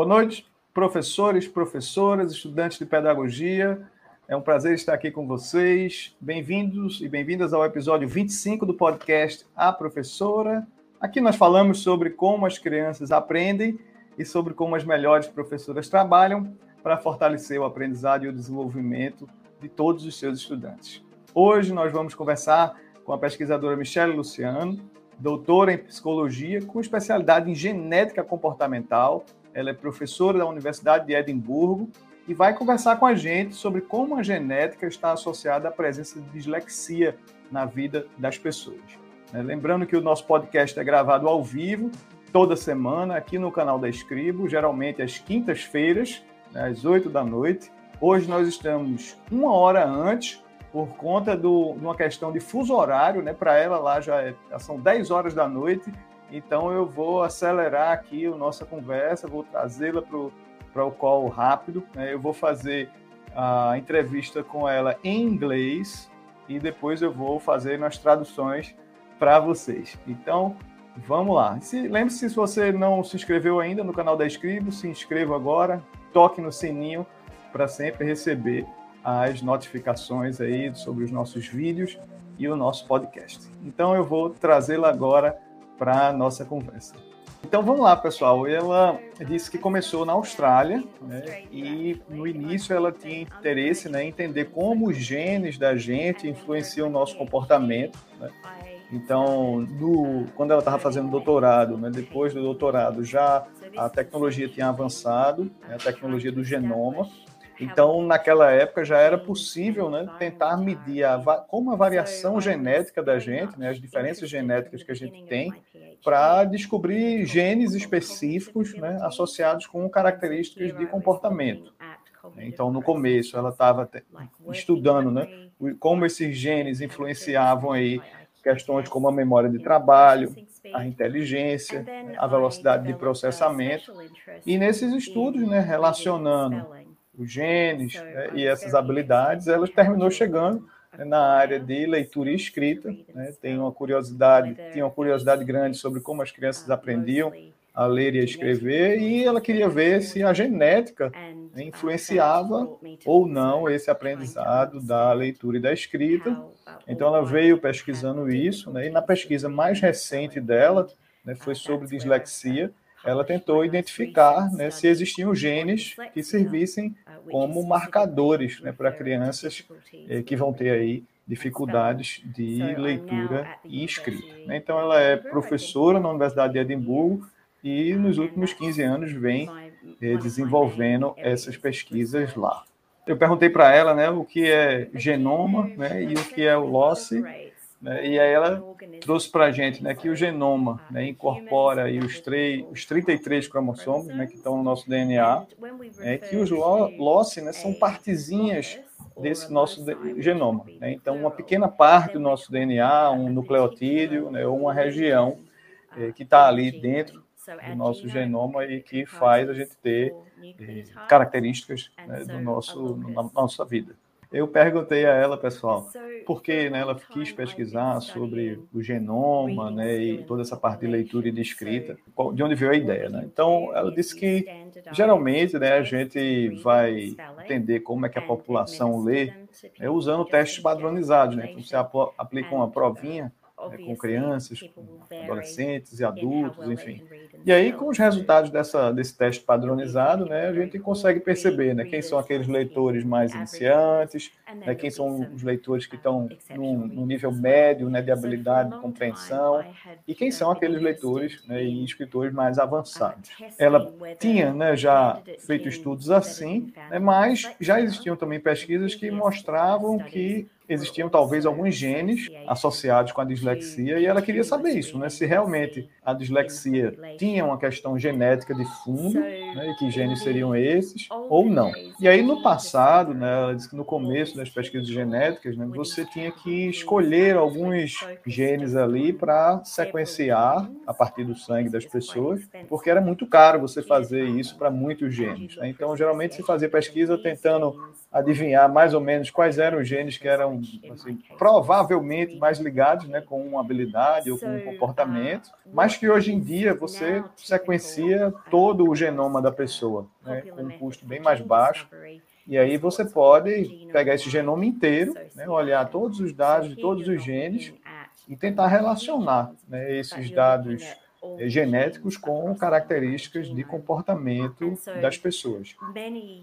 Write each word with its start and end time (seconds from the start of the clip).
Boa 0.00 0.08
noite, 0.08 0.50
professores, 0.72 1.46
professoras, 1.46 2.32
estudantes 2.32 2.78
de 2.78 2.86
pedagogia. 2.86 3.86
É 4.26 4.34
um 4.34 4.40
prazer 4.40 4.72
estar 4.72 4.94
aqui 4.94 5.10
com 5.10 5.26
vocês. 5.26 6.16
Bem-vindos 6.18 7.02
e 7.02 7.06
bem-vindas 7.06 7.52
ao 7.52 7.62
episódio 7.66 8.08
25 8.08 8.64
do 8.64 8.72
podcast 8.72 9.44
A 9.54 9.70
Professora. 9.70 10.66
Aqui 10.98 11.20
nós 11.20 11.36
falamos 11.36 11.82
sobre 11.82 12.08
como 12.08 12.46
as 12.46 12.56
crianças 12.56 13.12
aprendem 13.12 13.78
e 14.16 14.24
sobre 14.24 14.54
como 14.54 14.74
as 14.74 14.84
melhores 14.84 15.28
professoras 15.28 15.86
trabalham 15.86 16.56
para 16.82 16.96
fortalecer 16.96 17.60
o 17.60 17.64
aprendizado 17.66 18.24
e 18.24 18.28
o 18.28 18.32
desenvolvimento 18.32 19.28
de 19.60 19.68
todos 19.68 20.06
os 20.06 20.18
seus 20.18 20.38
estudantes. 20.38 21.04
Hoje 21.34 21.74
nós 21.74 21.92
vamos 21.92 22.14
conversar 22.14 22.74
com 23.04 23.12
a 23.12 23.18
pesquisadora 23.18 23.76
Michelle 23.76 24.16
Luciano, 24.16 24.80
doutora 25.18 25.74
em 25.74 25.78
psicologia 25.78 26.62
com 26.62 26.80
especialidade 26.80 27.50
em 27.50 27.54
genética 27.54 28.24
comportamental. 28.24 29.26
Ela 29.54 29.70
é 29.70 29.72
professora 29.72 30.38
da 30.38 30.46
Universidade 30.46 31.06
de 31.06 31.14
Edimburgo 31.14 31.88
e 32.28 32.34
vai 32.34 32.54
conversar 32.54 32.96
com 32.96 33.06
a 33.06 33.14
gente 33.14 33.54
sobre 33.54 33.80
como 33.80 34.16
a 34.16 34.22
genética 34.22 34.86
está 34.86 35.12
associada 35.12 35.68
à 35.68 35.72
presença 35.72 36.20
de 36.20 36.28
dislexia 36.30 37.16
na 37.50 37.64
vida 37.64 38.06
das 38.16 38.38
pessoas. 38.38 38.98
Né, 39.32 39.42
lembrando 39.42 39.86
que 39.86 39.96
o 39.96 40.00
nosso 40.00 40.26
podcast 40.26 40.78
é 40.78 40.84
gravado 40.84 41.28
ao 41.28 41.42
vivo, 41.42 41.90
toda 42.32 42.54
semana, 42.54 43.16
aqui 43.16 43.38
no 43.38 43.50
canal 43.50 43.78
da 43.78 43.88
Escribo, 43.88 44.48
geralmente 44.48 45.02
às 45.02 45.18
quintas-feiras, 45.18 46.22
né, 46.52 46.68
às 46.68 46.84
oito 46.84 47.08
da 47.08 47.24
noite. 47.24 47.70
Hoje 48.00 48.28
nós 48.28 48.46
estamos 48.46 49.16
uma 49.30 49.52
hora 49.52 49.84
antes 49.84 50.42
por 50.72 50.88
conta 50.96 51.36
de 51.36 51.46
uma 51.46 51.96
questão 51.96 52.32
de 52.32 52.40
fuso 52.40 52.74
horário, 52.74 53.22
né? 53.22 53.32
Para 53.32 53.56
ela 53.56 53.78
lá 53.78 54.00
já, 54.00 54.22
é, 54.22 54.34
são 54.58 54.78
10 54.78 55.10
horas 55.10 55.34
da 55.34 55.48
noite, 55.48 55.92
então 56.32 56.72
eu 56.72 56.86
vou 56.86 57.22
acelerar 57.22 57.92
aqui 57.92 58.26
a 58.26 58.30
nossa 58.30 58.64
conversa, 58.64 59.26
vou 59.26 59.44
trazê-la 59.44 60.02
para 60.02 60.84
o 60.84 60.90
call 60.92 61.28
rápido. 61.28 61.84
Né? 61.94 62.12
Eu 62.12 62.20
vou 62.20 62.32
fazer 62.32 62.90
a 63.34 63.76
entrevista 63.76 64.42
com 64.42 64.68
ela 64.68 64.96
em 65.02 65.22
inglês 65.22 66.10
e 66.48 66.58
depois 66.58 67.02
eu 67.02 67.12
vou 67.12 67.38
fazer 67.38 67.78
nas 67.78 67.98
traduções 67.98 68.74
para 69.18 69.38
vocês. 69.38 69.98
Então, 70.06 70.56
vamos 70.96 71.36
lá. 71.36 71.58
Lembre-se, 71.72 72.30
se 72.30 72.34
você 72.34 72.72
não 72.72 73.04
se 73.04 73.16
inscreveu 73.16 73.60
ainda 73.60 73.84
no 73.84 73.92
canal 73.92 74.16
da 74.16 74.26
Escribo, 74.26 74.72
se 74.72 74.88
inscreva 74.88 75.36
agora, 75.36 75.82
toque 76.12 76.40
no 76.40 76.50
sininho 76.50 77.06
para 77.52 77.68
sempre 77.68 78.04
receber 78.04 78.66
as 79.02 79.42
notificações 79.42 80.40
aí 80.40 80.74
sobre 80.74 81.04
os 81.04 81.10
nossos 81.10 81.46
vídeos 81.46 81.98
e 82.38 82.48
o 82.48 82.56
nosso 82.56 82.86
podcast. 82.86 83.50
Então 83.64 83.94
eu 83.94 84.04
vou 84.04 84.30
trazê-la 84.30 84.88
agora 84.88 85.38
para 85.80 86.08
a 86.08 86.12
nossa 86.12 86.44
conversa. 86.44 86.94
Então 87.42 87.62
vamos 87.62 87.80
lá, 87.80 87.96
pessoal. 87.96 88.46
Ela 88.46 89.00
disse 89.26 89.50
que 89.50 89.56
começou 89.56 90.04
na 90.04 90.12
Austrália 90.12 90.84
né, 91.00 91.44
e 91.50 91.98
no 92.06 92.26
início 92.26 92.76
ela 92.76 92.92
tinha 92.92 93.22
interesse 93.22 93.88
né, 93.88 94.04
em 94.04 94.08
entender 94.08 94.50
como 94.50 94.90
os 94.90 94.98
genes 94.98 95.56
da 95.56 95.74
gente 95.74 96.28
influenciam 96.28 96.88
o 96.88 96.90
nosso 96.90 97.16
comportamento. 97.16 97.98
Né? 98.20 98.28
Então, 98.92 99.64
do, 99.64 100.26
quando 100.36 100.50
ela 100.50 100.58
estava 100.58 100.78
fazendo 100.78 101.08
doutorado, 101.08 101.78
né, 101.78 101.88
depois 101.88 102.34
do 102.34 102.42
doutorado, 102.42 103.02
já 103.02 103.46
a 103.74 103.88
tecnologia 103.88 104.46
tinha 104.46 104.68
avançado, 104.68 105.44
né, 105.66 105.76
a 105.76 105.78
tecnologia 105.78 106.30
do 106.30 106.44
genoma, 106.44 107.08
então, 107.60 108.02
naquela 108.02 108.50
época 108.50 108.84
já 108.84 108.98
era 108.98 109.18
possível 109.18 109.90
né, 109.90 110.08
tentar 110.18 110.56
medir 110.56 111.04
a, 111.04 111.18
como 111.48 111.72
a 111.72 111.76
variação 111.76 112.40
genética 112.40 113.02
da 113.02 113.18
gente, 113.18 113.58
né, 113.58 113.68
as 113.68 113.80
diferenças 113.80 114.28
genéticas 114.28 114.82
que 114.82 114.90
a 114.90 114.94
gente 114.94 115.24
tem, 115.24 115.52
para 116.02 116.44
descobrir 116.44 117.26
genes 117.26 117.74
específicos 117.74 118.74
né, 118.74 118.98
associados 119.02 119.66
com 119.66 119.88
características 119.88 120.76
de 120.76 120.86
comportamento. 120.86 121.72
Então, 122.38 122.70
no 122.70 122.82
começo, 122.82 123.36
ela 123.36 123.50
estava 123.50 123.90
estudando 124.52 125.10
né, 125.10 125.48
como 125.78 126.06
esses 126.06 126.36
genes 126.36 126.80
influenciavam 126.80 127.72
aí 127.72 128.00
questões 128.42 128.88
como 128.88 129.08
a 129.08 129.12
memória 129.12 129.50
de 129.50 129.58
trabalho, 129.58 130.34
a 130.72 130.86
inteligência, 130.86 131.84
a 132.16 132.26
velocidade 132.26 132.86
de 132.86 132.94
processamento. 132.94 133.92
E 134.46 134.58
nesses 134.58 134.92
estudos, 134.92 135.46
né, 135.46 135.60
relacionando 135.60 136.66
os 137.16 137.30
genes 137.30 137.94
né, 137.94 138.30
e 138.34 138.46
essas 138.46 138.74
habilidades, 138.74 139.46
ela 139.48 139.66
terminou 139.68 140.10
chegando 140.10 140.66
né, 140.96 141.04
na 141.04 141.20
área 141.20 141.58
de 141.58 141.86
leitura 141.86 142.30
e 142.30 142.34
escrita. 142.34 142.94
Né, 143.14 143.32
tem 143.40 143.58
uma 143.58 143.72
curiosidade, 143.72 144.56
tinha 144.72 144.84
uma 144.84 144.90
curiosidade 144.90 145.44
grande 145.44 145.76
sobre 145.76 146.00
como 146.00 146.22
as 146.22 146.30
crianças 146.30 146.70
aprendiam 146.70 147.32
a 147.72 147.86
ler 147.86 148.14
e 148.16 148.20
a 148.20 148.24
escrever, 148.24 149.00
e 149.00 149.24
ela 149.24 149.40
queria 149.40 149.68
ver 149.68 150.02
se 150.02 150.24
a 150.24 150.32
genética 150.34 151.12
influenciava 151.56 152.68
ou 153.06 153.26
não 153.26 153.70
esse 153.70 153.88
aprendizado 153.88 154.80
da 154.80 155.12
leitura 155.12 155.56
e 155.56 155.60
da 155.60 155.72
escrita. 155.72 156.36
Então 156.86 157.06
ela 157.06 157.24
veio 157.24 157.58
pesquisando 157.58 158.28
isso, 158.28 158.72
né, 158.72 158.88
e 158.88 158.90
na 158.90 159.00
pesquisa 159.00 159.48
mais 159.48 159.80
recente 159.80 160.40
dela 160.40 160.88
né, 161.24 161.34
foi 161.36 161.54
sobre 161.54 161.86
dislexia, 161.86 162.72
ela 163.04 163.24
tentou 163.24 163.64
identificar 163.64 164.52
né, 164.52 164.70
se 164.70 164.86
existiam 164.86 165.34
genes 165.34 165.96
que 166.12 166.22
servissem 166.22 166.94
como 167.30 167.66
marcadores 167.66 168.60
né, 168.60 168.72
para 168.72 168.92
crianças 168.92 169.64
eh, 170.08 170.22
que 170.22 170.36
vão 170.36 170.52
ter 170.52 170.70
aí 170.70 171.04
dificuldades 171.26 172.20
de 172.24 172.58
leitura 172.76 173.46
e 173.64 173.84
escrita. 173.84 174.34
Né. 174.46 174.56
Então, 174.56 174.78
ela 174.78 175.00
é 175.00 175.16
professora 175.16 176.00
na 176.00 176.10
Universidade 176.10 176.54
de 176.54 176.58
Edimburgo 176.58 177.26
e 177.62 177.94
nos 177.94 178.18
últimos 178.18 178.52
15 178.52 178.82
anos 178.82 179.12
vem 179.12 179.48
eh, 180.00 180.16
desenvolvendo 180.16 181.14
essas 181.16 181.56
pesquisas 181.56 182.34
lá. 182.34 182.64
Eu 183.06 183.16
perguntei 183.16 183.48
para 183.48 183.74
ela 183.74 183.94
né, 183.94 184.10
o 184.10 184.24
que 184.24 184.50
é 184.50 184.88
genoma 184.94 185.68
né, 185.76 186.02
e 186.02 186.14
o 186.14 186.24
que 186.24 186.42
é 186.42 186.56
o 186.56 186.66
loss 186.66 187.10
né? 187.80 188.06
E 188.06 188.18
aí 188.18 188.32
ela 188.32 188.62
trouxe 189.00 189.30
para 189.30 189.46
a 189.46 189.50
gente 189.50 189.82
né, 189.82 189.94
que 189.94 190.08
o 190.10 190.14
genoma 190.14 190.80
né, 190.90 191.08
incorpora 191.08 191.84
aí 191.84 191.98
os, 191.98 192.22
os 192.70 192.84
33 192.84 193.48
cromossomos 193.48 194.08
né, 194.08 194.26
que 194.26 194.36
estão 194.36 194.56
no 194.58 194.62
nosso 194.62 194.88
DNA, 194.88 195.46
é, 196.00 196.18
que 196.18 196.36
os 196.36 196.50
loss 196.50 197.36
né, 197.36 197.52
são 197.52 197.72
partezinhas 197.72 198.78
desse 199.18 199.50
nosso 199.50 199.84
genoma. 200.18 200.64
Né? 200.78 200.92
Então, 200.92 201.16
uma 201.16 201.30
pequena 201.30 201.68
parte 201.68 202.14
do 202.14 202.20
nosso 202.20 202.52
DNA, 202.52 203.10
um 203.12 203.30
nucleotídeo, 203.30 204.30
né, 204.30 204.46
ou 204.46 204.58
uma 204.58 204.74
região 204.74 205.38
é, 205.96 206.12
que 206.12 206.22
está 206.22 206.46
ali 206.46 206.70
dentro 206.70 207.24
do 207.68 207.76
nosso 207.76 208.06
genoma 208.08 208.64
e 208.64 208.82
que 208.82 209.06
faz 209.06 209.48
a 209.48 209.54
gente 209.54 209.76
ter 209.78 210.14
é, 210.60 210.84
características 211.08 211.90
né, 212.06 212.24
do 212.24 212.40
nosso, 212.40 212.96
na 212.96 213.22
nossa 213.22 213.64
vida. 213.64 213.94
Eu 214.32 214.46
perguntei 214.46 215.04
a 215.06 215.10
ela, 215.10 215.36
pessoal, 215.36 215.88
porque 216.24 216.70
né, 216.70 216.80
ela 216.80 216.94
quis 216.94 217.32
pesquisar 217.32 218.00
sobre 218.00 218.62
o 218.72 218.80
genoma 218.80 219.72
né, 219.72 219.96
e 219.98 220.22
toda 220.22 220.42
essa 220.42 220.56
parte 220.56 220.80
de 220.80 220.86
leitura 220.86 221.28
e 221.28 221.32
de 221.32 221.40
escrita, 221.40 221.96
de 222.34 222.42
onde 222.42 222.54
veio 222.54 222.70
a 222.70 222.76
ideia. 222.76 223.08
Né? 223.08 223.22
Então, 223.24 223.74
ela 223.74 223.90
disse 223.90 224.14
que 224.14 224.46
geralmente 224.92 225.58
né, 225.58 225.72
a 225.72 225.82
gente 225.82 226.48
vai 226.62 227.16
entender 227.44 227.80
como 227.80 228.06
é 228.06 228.08
que 228.08 228.20
a 228.20 228.22
população 228.22 229.02
lê 229.02 229.32
é, 229.80 229.90
usando 229.90 230.24
testes 230.24 230.62
padronizados. 230.62 231.36
Né? 231.36 231.48
Então, 231.50 231.62
você 231.62 231.74
aplica 232.16 232.54
uma 232.54 232.70
provinha 232.70 233.32
né, 233.68 233.78
com 233.78 233.96
crianças, 233.96 234.60
com 234.60 235.00
adolescentes 235.24 235.98
e 235.98 236.04
adultos, 236.04 236.70
enfim. 236.70 237.02
E 237.44 237.52
aí, 237.52 237.72
com 237.72 237.88
os 237.88 237.98
resultados 237.98 238.50
dessa, 238.50 238.92
desse 238.92 239.16
teste 239.16 239.42
padronizado, 239.42 240.26
né, 240.26 240.48
a 240.48 240.52
gente 240.52 240.78
consegue 240.78 241.20
perceber 241.20 241.74
né, 241.74 241.84
quem 241.84 242.02
são 242.02 242.18
aqueles 242.18 242.46
leitores 242.46 243.04
mais 243.04 243.32
iniciantes, 243.32 244.30
né, 244.54 244.74
quem 244.74 244.90
são 244.90 245.28
os 245.34 245.42
leitores 245.42 245.86
que 245.86 245.96
estão 245.96 246.28
no 246.54 247.06
nível 247.06 247.32
médio 247.32 247.88
né, 247.88 248.02
de 248.02 248.10
habilidade 248.10 248.70
de 248.70 248.78
compreensão, 248.78 249.64
e 250.06 250.14
quem 250.14 250.30
são 250.30 250.50
aqueles 250.50 250.80
leitores 250.80 251.46
né, 251.46 251.62
e 251.62 251.84
escritores 251.84 252.32
mais 252.32 252.58
avançados. 252.58 253.30
Ela 253.58 253.92
tinha 254.18 254.52
né, 254.52 254.76
já 254.76 255.20
feito 255.38 255.68
estudos 255.68 256.10
assim, 256.10 256.72
né, 256.90 256.98
mas 256.98 257.50
já 257.60 257.80
existiam 257.80 258.16
também 258.16 258.40
pesquisas 258.40 258.94
que 258.94 259.10
mostravam 259.10 259.98
que 259.98 260.48
existiam 260.72 261.08
talvez 261.08 261.44
alguns 261.44 261.74
genes 261.74 262.28
associados 262.46 263.12
com 263.12 263.20
a 263.20 263.24
dislexia 263.24 263.98
e 263.98 264.06
ela 264.06 264.22
queria 264.22 264.44
saber 264.44 264.70
isso, 264.70 264.96
né? 264.98 265.08
Se 265.08 265.26
realmente 265.26 265.88
a 266.04 266.14
dislexia 266.14 266.96
tinha 267.18 267.44
uma 267.44 267.58
questão 267.58 267.98
genética 267.98 268.54
de 268.54 268.64
fundo, 268.84 269.18
né? 269.18 269.70
E 269.70 269.74
que 269.76 269.90
genes 269.90 270.22
seriam 270.22 270.54
esses 270.54 271.08
ou 271.10 271.46
não. 271.46 271.72
E 271.98 272.08
aí 272.08 272.22
no 272.22 272.42
passado, 272.42 273.12
né? 273.12 273.30
Ela 273.30 273.54
disse 273.54 273.68
que 273.68 273.76
no 273.76 273.84
começo 273.84 274.36
das 274.40 274.50
pesquisas 274.50 274.88
genéticas, 274.88 275.56
né, 275.56 275.66
você 275.66 276.04
tinha 276.04 276.32
que 276.32 276.68
escolher 276.68 277.36
alguns 277.36 277.94
genes 278.26 278.74
ali 278.74 279.12
para 279.12 279.62
sequenciar 279.64 280.68
a 280.86 280.94
partir 280.94 281.24
do 281.24 281.36
sangue 281.36 281.68
das 281.68 281.84
pessoas, 281.84 282.40
porque 282.68 282.90
era 282.90 283.00
muito 283.00 283.26
caro 283.26 283.60
você 283.60 283.82
fazer 283.82 284.24
isso 284.24 284.56
para 284.56 284.70
muitos 284.70 285.14
genes. 285.14 285.56
Né? 285.56 285.68
Então, 285.68 285.96
geralmente 285.96 286.34
se 286.34 286.42
fazia 286.42 286.68
pesquisa 286.68 287.18
tentando 287.18 287.92
adivinhar 288.10 288.72
mais 288.72 288.94
ou 288.94 289.00
menos 289.00 289.30
quais 289.30 289.58
eram 289.58 289.78
os 289.78 289.86
genes 289.86 290.16
que 290.18 290.26
eram 290.26 290.60
assim, 290.90 291.18
provavelmente 291.38 292.36
mais 292.36 292.58
ligados 292.58 293.06
né, 293.08 293.20
com 293.20 293.40
uma 293.46 293.60
habilidade 293.60 294.30
ou 294.30 294.38
com 294.38 294.46
um 294.46 294.60
comportamento, 294.60 295.50
mas 295.72 295.96
que 295.96 296.08
hoje 296.08 296.32
em 296.32 296.40
dia 296.40 296.74
você 296.74 297.22
sequencia 297.36 298.32
todo 298.50 298.88
o 298.88 298.96
genoma 298.96 299.40
da 299.40 299.52
pessoa, 299.52 300.06
né, 300.24 300.42
com 300.42 300.62
um 300.62 300.70
custo 300.70 301.06
bem 301.06 301.20
mais 301.20 301.40
baixo. 301.40 301.86
E 302.50 302.58
aí 302.58 302.76
você 302.76 303.04
pode 303.04 303.86
pegar 303.92 304.12
esse 304.12 304.28
genoma 304.28 304.66
inteiro, 304.66 305.14
né, 305.36 305.48
olhar 305.48 305.88
todos 305.88 306.18
os 306.18 306.32
dados 306.32 306.68
de 306.68 306.74
todos 306.74 307.06
os 307.06 307.22
genes 307.22 307.72
e 308.28 308.36
tentar 308.36 308.66
relacionar 308.66 309.52
né, 309.68 309.96
esses 309.96 310.28
dados 310.32 310.82
eh, 310.82 310.96
genéticos 311.46 312.16
com 312.16 312.54
características 312.54 313.48
de 313.48 313.62
comportamento 313.62 314.78
das 315.00 315.18
pessoas. 315.18 315.76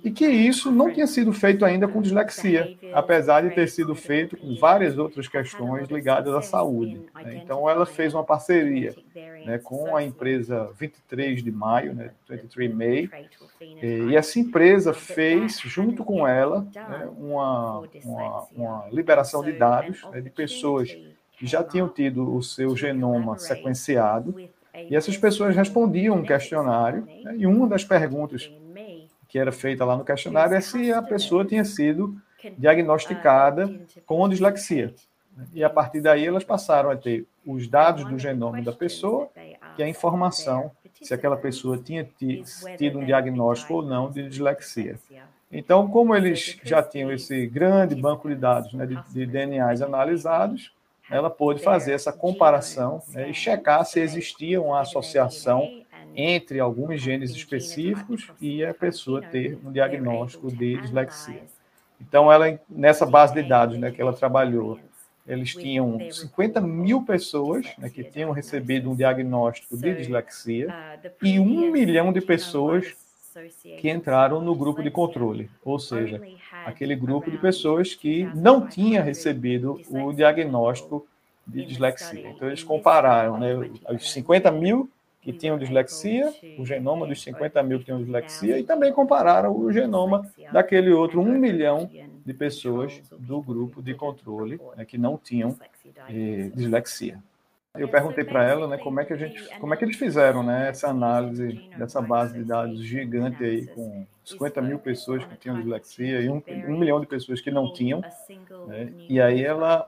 E 0.03 0.12
que 0.12 0.27
isso 0.27 0.71
não 0.71 0.91
tinha 0.94 1.07
sido 1.07 1.33
feito 1.33 1.65
ainda 1.65 1.88
com 1.88 2.01
dislexia, 2.01 2.77
apesar 2.94 3.41
de 3.41 3.56
ter 3.56 3.68
sido 3.68 3.95
feito 3.95 4.38
com 4.38 4.56
várias 4.56 4.97
outras 4.97 5.27
questões 5.27 5.88
ligadas 5.89 6.33
à 6.33 6.41
saúde. 6.41 7.01
Né? 7.15 7.41
Então, 7.44 7.69
ela 7.69 7.85
fez 7.85 8.13
uma 8.13 8.24
parceria 8.24 8.95
né, 9.45 9.57
com 9.57 9.95
a 9.95 10.03
empresa 10.03 10.69
23 10.80 11.44
de 11.44 11.51
maio, 11.51 11.94
né, 11.94 12.12
23 12.30 12.73
May, 12.73 13.09
e 13.59 14.15
essa 14.15 14.39
empresa 14.39 14.94
fez, 14.94 15.59
junto 15.59 16.03
com 16.03 16.27
ela, 16.27 16.68
né, 16.75 17.09
uma, 17.18 17.80
uma, 18.03 18.47
uma, 18.56 18.88
liberação 18.91 19.44
de 19.44 19.53
dados 19.53 20.03
né, 20.12 20.21
de 20.21 20.30
pessoas 20.30 20.95
que 21.38 21.45
já 21.45 21.63
tinham 21.63 21.88
tido 21.88 22.35
o 22.35 22.41
seu 22.41 22.75
genoma 22.75 23.38
sequenciado 23.38 24.35
e 24.89 24.95
essas 24.95 25.18
pessoas 25.18 25.56
respondiam 25.56 26.15
um 26.15 26.24
questionário, 26.24 27.07
né, 27.24 27.35
e 27.38 27.47
uma 27.47 27.68
das 27.68 27.83
perguntas 27.83 28.51
que 29.27 29.38
era 29.38 29.51
feita 29.51 29.83
lá 29.83 29.97
no 29.97 30.06
questionário 30.06 30.56
é 30.56 30.62
se 30.62 30.91
a 30.91 31.01
pessoa 31.01 31.44
tinha 31.44 31.65
sido 31.65 32.15
diagnosticada 32.57 33.79
com 34.06 34.27
dislexia. 34.29 34.94
E 35.53 35.63
a 35.63 35.69
partir 35.69 36.01
daí 36.01 36.25
elas 36.25 36.44
passaram 36.44 36.89
a 36.89 36.95
ter 36.95 37.27
os 37.45 37.68
dados 37.68 38.06
do 38.06 38.18
genoma 38.18 38.62
da 38.62 38.71
pessoa 38.71 39.29
e 39.77 39.83
a 39.83 39.88
informação 39.88 40.71
se 41.01 41.13
aquela 41.13 41.38
pessoa 41.38 41.77
tinha 41.77 42.07
tido 42.77 43.00
um 43.00 43.06
diagnóstico 43.06 43.75
ou 43.75 43.81
não 43.83 44.09
de 44.09 44.27
dislexia. 44.27 44.97
Então, 45.51 45.88
como 45.88 46.15
eles 46.15 46.59
já 46.63 46.83
tinham 46.83 47.12
esse 47.12 47.45
grande 47.47 47.95
banco 47.95 48.27
de 48.27 48.35
dados 48.35 48.73
né, 48.73 48.85
de, 48.85 49.01
de 49.13 49.25
DNAs 49.25 49.81
analisados, 49.81 50.73
ela 51.09 51.30
pôde 51.30 51.62
fazer 51.62 51.94
essa 51.94 52.12
comparação 52.12 53.01
né, 53.09 53.30
e 53.30 53.33
checar 53.33 53.86
se 53.86 54.00
existia 54.00 54.62
uma 54.62 54.81
associação 54.81 55.83
entre 56.15 56.59
alguns 56.59 57.01
genes 57.01 57.31
específicos 57.31 58.31
e 58.42 58.65
a 58.65 58.74
pessoa 58.74 59.21
ter 59.21 59.57
um 59.63 59.71
diagnóstico 59.71 60.51
de 60.51 60.81
dislexia. 60.81 61.44
Então, 62.01 62.31
ela 62.31 62.59
nessa 62.69 63.06
base 63.06 63.33
de 63.33 63.44
dados 63.44 63.77
né, 63.77 63.92
que 63.92 64.01
ela 64.01 64.13
trabalhou, 64.13 64.80
eles 65.27 65.54
tinham 65.54 66.00
50 66.09 66.62
mil 66.62 67.04
pessoas 67.04 67.68
né, 67.77 67.89
que 67.89 68.04
tinham 68.04 68.31
recebido 68.31 68.89
um 68.89 68.95
diagnóstico 68.95 69.77
de 69.77 69.94
dislexia 69.95 70.74
e 71.21 71.39
um 71.39 71.71
milhão 71.71 72.13
de 72.13 72.21
pessoas 72.21 72.95
que 73.80 73.89
entraram 73.89 74.42
no 74.42 74.56
grupo 74.56 74.81
de 74.81 74.89
controle, 74.89 75.50
ou 75.63 75.77
seja, 75.77 76.19
aquele 76.67 76.97
grupo 76.97 77.31
de 77.31 77.37
pessoas 77.37 77.95
que 77.95 78.29
não 78.35 78.67
tinha 78.67 79.01
recebido 79.01 79.79
o 79.89 80.11
diagnóstico 80.11 81.07
de 81.47 81.65
dislexia. 81.65 82.29
Então, 82.29 82.49
eles 82.49 82.61
compararam 82.61 83.39
né, 83.39 83.55
os 83.89 84.11
50 84.11 84.51
mil 84.51 84.89
que 85.21 85.31
tinham 85.31 85.57
dislexia, 85.57 86.33
o 86.59 86.65
genoma 86.65 87.07
dos 87.07 87.23
50 87.23 87.63
mil 87.63 87.79
que 87.79 87.85
tinham 87.85 87.99
dislexia, 87.99 88.59
e 88.59 88.63
também 88.63 88.91
compararam 88.91 89.57
o 89.57 89.71
genoma 89.71 90.29
daquele 90.51 90.91
outro 90.91 91.21
1 91.21 91.25
milhão 91.39 91.89
de 92.25 92.33
pessoas 92.33 93.01
do 93.17 93.41
grupo 93.41 93.81
de 93.81 93.93
controle 93.93 94.59
né, 94.75 94.83
que 94.83 94.97
não 94.97 95.17
tinham 95.17 95.57
eh, 96.09 96.51
dislexia. 96.53 97.17
Eu 97.77 97.88
perguntei 97.88 98.24
para 98.24 98.44
ela, 98.44 98.68
né, 98.68 98.77
como 98.77 99.00
é 99.00 99.06
que 99.06 99.13
a 99.13 99.18
gente, 99.18 99.44
como 99.59 99.74
é 99.74 99.77
que 99.77 99.85
eles 99.85 99.95
fizeram, 99.95 100.44
né, 100.44 100.69
essa 100.69 100.89
análise 100.89 101.69
dessa 101.77 102.01
base 102.01 102.33
de 102.33 102.44
dados 102.44 102.81
gigante 102.83 103.44
aí 103.44 103.68
com 103.68 104.06
50 104.24 104.62
mil 104.62 104.79
pessoas 104.79 105.24
que 105.25 105.35
tinham 105.38 105.57
dislexia 105.57 106.21
e 106.21 106.29
um, 106.29 106.41
um 106.68 106.77
milhão 106.77 107.00
de 107.00 107.07
pessoas 107.07 107.41
que 107.41 107.51
não 107.51 107.71
tinham, 107.71 108.01
né, 108.68 108.91
e 109.09 109.21
aí 109.21 109.44
ela 109.44 109.88